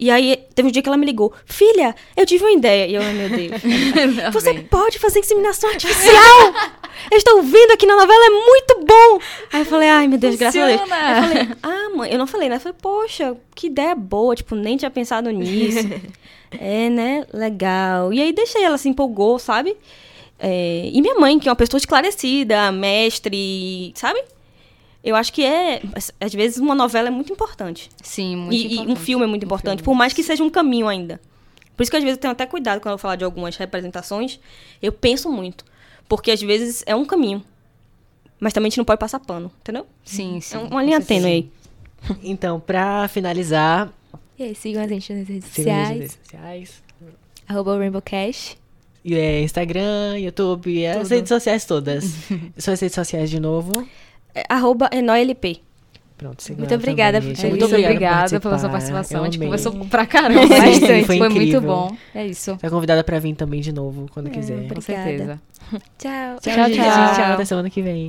E 0.00 0.10
aí, 0.10 0.38
teve 0.54 0.66
um 0.68 0.70
dia 0.70 0.82
que 0.82 0.88
ela 0.88 0.96
me 0.96 1.04
ligou: 1.04 1.30
Filha, 1.44 1.94
eu 2.16 2.24
tive 2.24 2.44
uma 2.44 2.52
ideia. 2.52 2.86
E 2.86 2.94
eu, 2.94 3.02
meu 3.02 3.28
Deus. 3.28 3.60
Você 4.32 4.54
pode 4.60 4.98
fazer 4.98 5.20
inseminação 5.20 5.68
artificial! 5.68 6.54
eu 7.10 7.18
estou 7.18 7.42
vendo 7.42 7.72
aqui 7.72 7.84
na 7.84 7.96
novela, 7.96 8.26
é 8.26 8.30
muito 8.30 8.86
bom! 8.86 9.20
Aí 9.52 9.60
eu 9.60 9.66
falei, 9.66 9.90
ai 9.90 10.08
meu 10.08 10.18
Deus, 10.18 10.36
graças 10.36 10.60
a 10.60 10.66
Deus. 10.66 10.80
Funciona! 10.80 11.18
Eu 11.18 11.22
falei, 11.22 11.48
ah, 11.62 11.90
mãe, 11.94 12.12
eu 12.12 12.18
não 12.18 12.26
falei, 12.26 12.48
né? 12.48 12.56
Eu 12.56 12.60
falei, 12.60 12.78
poxa, 12.80 13.36
que 13.54 13.66
ideia 13.66 13.94
boa, 13.94 14.34
tipo, 14.34 14.54
nem 14.54 14.78
tinha 14.78 14.90
pensado 14.90 15.30
nisso. 15.30 15.86
é, 16.58 16.88
né? 16.88 17.26
Legal. 17.30 18.10
E 18.10 18.22
aí 18.22 18.32
deixei, 18.32 18.62
ela 18.62 18.78
se 18.78 18.88
empolgou, 18.88 19.38
sabe? 19.38 19.76
É, 20.38 20.88
e 20.90 21.02
minha 21.02 21.16
mãe, 21.16 21.38
que 21.38 21.46
é 21.46 21.52
uma 21.52 21.56
pessoa 21.56 21.78
esclarecida, 21.78 22.72
mestre, 22.72 23.92
sabe? 23.94 24.22
Eu 25.02 25.16
acho 25.16 25.32
que 25.32 25.42
é, 25.44 25.80
às 26.20 26.34
vezes, 26.34 26.58
uma 26.58 26.74
novela 26.74 27.08
é 27.08 27.10
muito 27.10 27.32
importante. 27.32 27.88
Sim, 28.02 28.36
muito 28.36 28.54
E, 28.54 28.66
e 28.74 28.78
um 28.78 28.82
importante. 28.82 29.00
filme 29.00 29.24
é 29.24 29.28
muito 29.28 29.44
importante, 29.44 29.82
por 29.82 29.94
mais 29.94 30.12
que 30.12 30.22
seja 30.22 30.44
um 30.44 30.50
caminho 30.50 30.86
ainda. 30.88 31.20
Por 31.76 31.82
isso 31.82 31.90
que 31.90 31.96
às 31.96 32.02
vezes 32.02 32.16
eu 32.18 32.20
tenho 32.20 32.32
até 32.32 32.44
cuidado 32.44 32.80
quando 32.80 32.92
eu 32.92 32.98
falar 32.98 33.16
de 33.16 33.24
algumas 33.24 33.56
representações. 33.56 34.38
Eu 34.82 34.92
penso 34.92 35.30
muito. 35.30 35.64
Porque 36.08 36.30
às 36.30 36.42
vezes 36.42 36.82
é 36.86 36.94
um 36.94 37.06
caminho. 37.06 37.42
Mas 38.38 38.52
também 38.52 38.66
a 38.68 38.70
gente 38.70 38.78
não 38.78 38.84
pode 38.84 38.98
passar 39.00 39.18
pano, 39.20 39.50
entendeu? 39.60 39.86
Sim, 40.04 40.40
sim. 40.40 40.56
é 40.56 40.58
uma 40.58 40.82
linha 40.82 41.00
tênue 41.00 41.30
aí. 41.30 41.50
Então, 42.22 42.58
pra 42.60 43.06
finalizar, 43.08 43.90
E 44.38 44.42
aí, 44.42 44.54
sigam 44.54 44.82
a 44.82 44.86
gente 44.88 45.12
nas 45.12 45.28
redes 45.28 45.48
sigam 45.50 45.72
nas 45.74 45.82
sociais. 45.86 46.00
redes 46.00 46.18
sociais. 46.22 46.82
Arroba 47.48 47.78
Rainbowcast. 47.78 48.58
E 49.04 49.14
é 49.14 49.42
Instagram, 49.42 50.18
YouTube, 50.18 50.86
as 50.86 51.02
Tudo. 51.02 51.08
redes 51.10 51.28
sociais 51.28 51.64
todas. 51.64 52.04
Suas 52.58 52.78
redes 52.80 52.94
sociais 52.94 53.30
de 53.30 53.40
novo. 53.40 53.86
É, 54.34 54.44
arroba 54.48 54.88
enolp. 54.92 55.44
Pronto, 56.20 56.42
sigam 56.42 56.58
Muito 56.58 56.74
obrigada. 56.74 57.18
Muito 57.18 57.64
obrigada 57.64 58.38
pela 58.38 58.58
sua 58.58 58.68
participação. 58.68 59.22
A 59.22 59.24
gente 59.24 59.38
conversou 59.38 59.72
pra 59.86 60.04
caramba 60.04 60.46
bastante. 60.46 61.04
Foi, 61.06 61.16
foi 61.16 61.28
muito 61.30 61.60
bom. 61.62 61.96
É 62.14 62.26
isso. 62.26 62.56
Tá 62.56 62.68
convidada 62.68 63.02
pra 63.02 63.18
vir 63.18 63.34
também 63.34 63.62
de 63.62 63.72
novo, 63.72 64.06
quando 64.12 64.26
é, 64.26 64.30
quiser. 64.30 64.66
Obrigada. 64.66 64.74
Com 64.74 64.80
certeza. 64.82 65.40
Tchau. 65.96 66.36
Tchau, 66.40 66.40
tchau. 66.40 66.70
tchau. 66.70 67.14
tchau. 67.14 67.32
Até 67.32 67.44
semana 67.46 67.70
que 67.70 67.80
vem. 67.80 68.06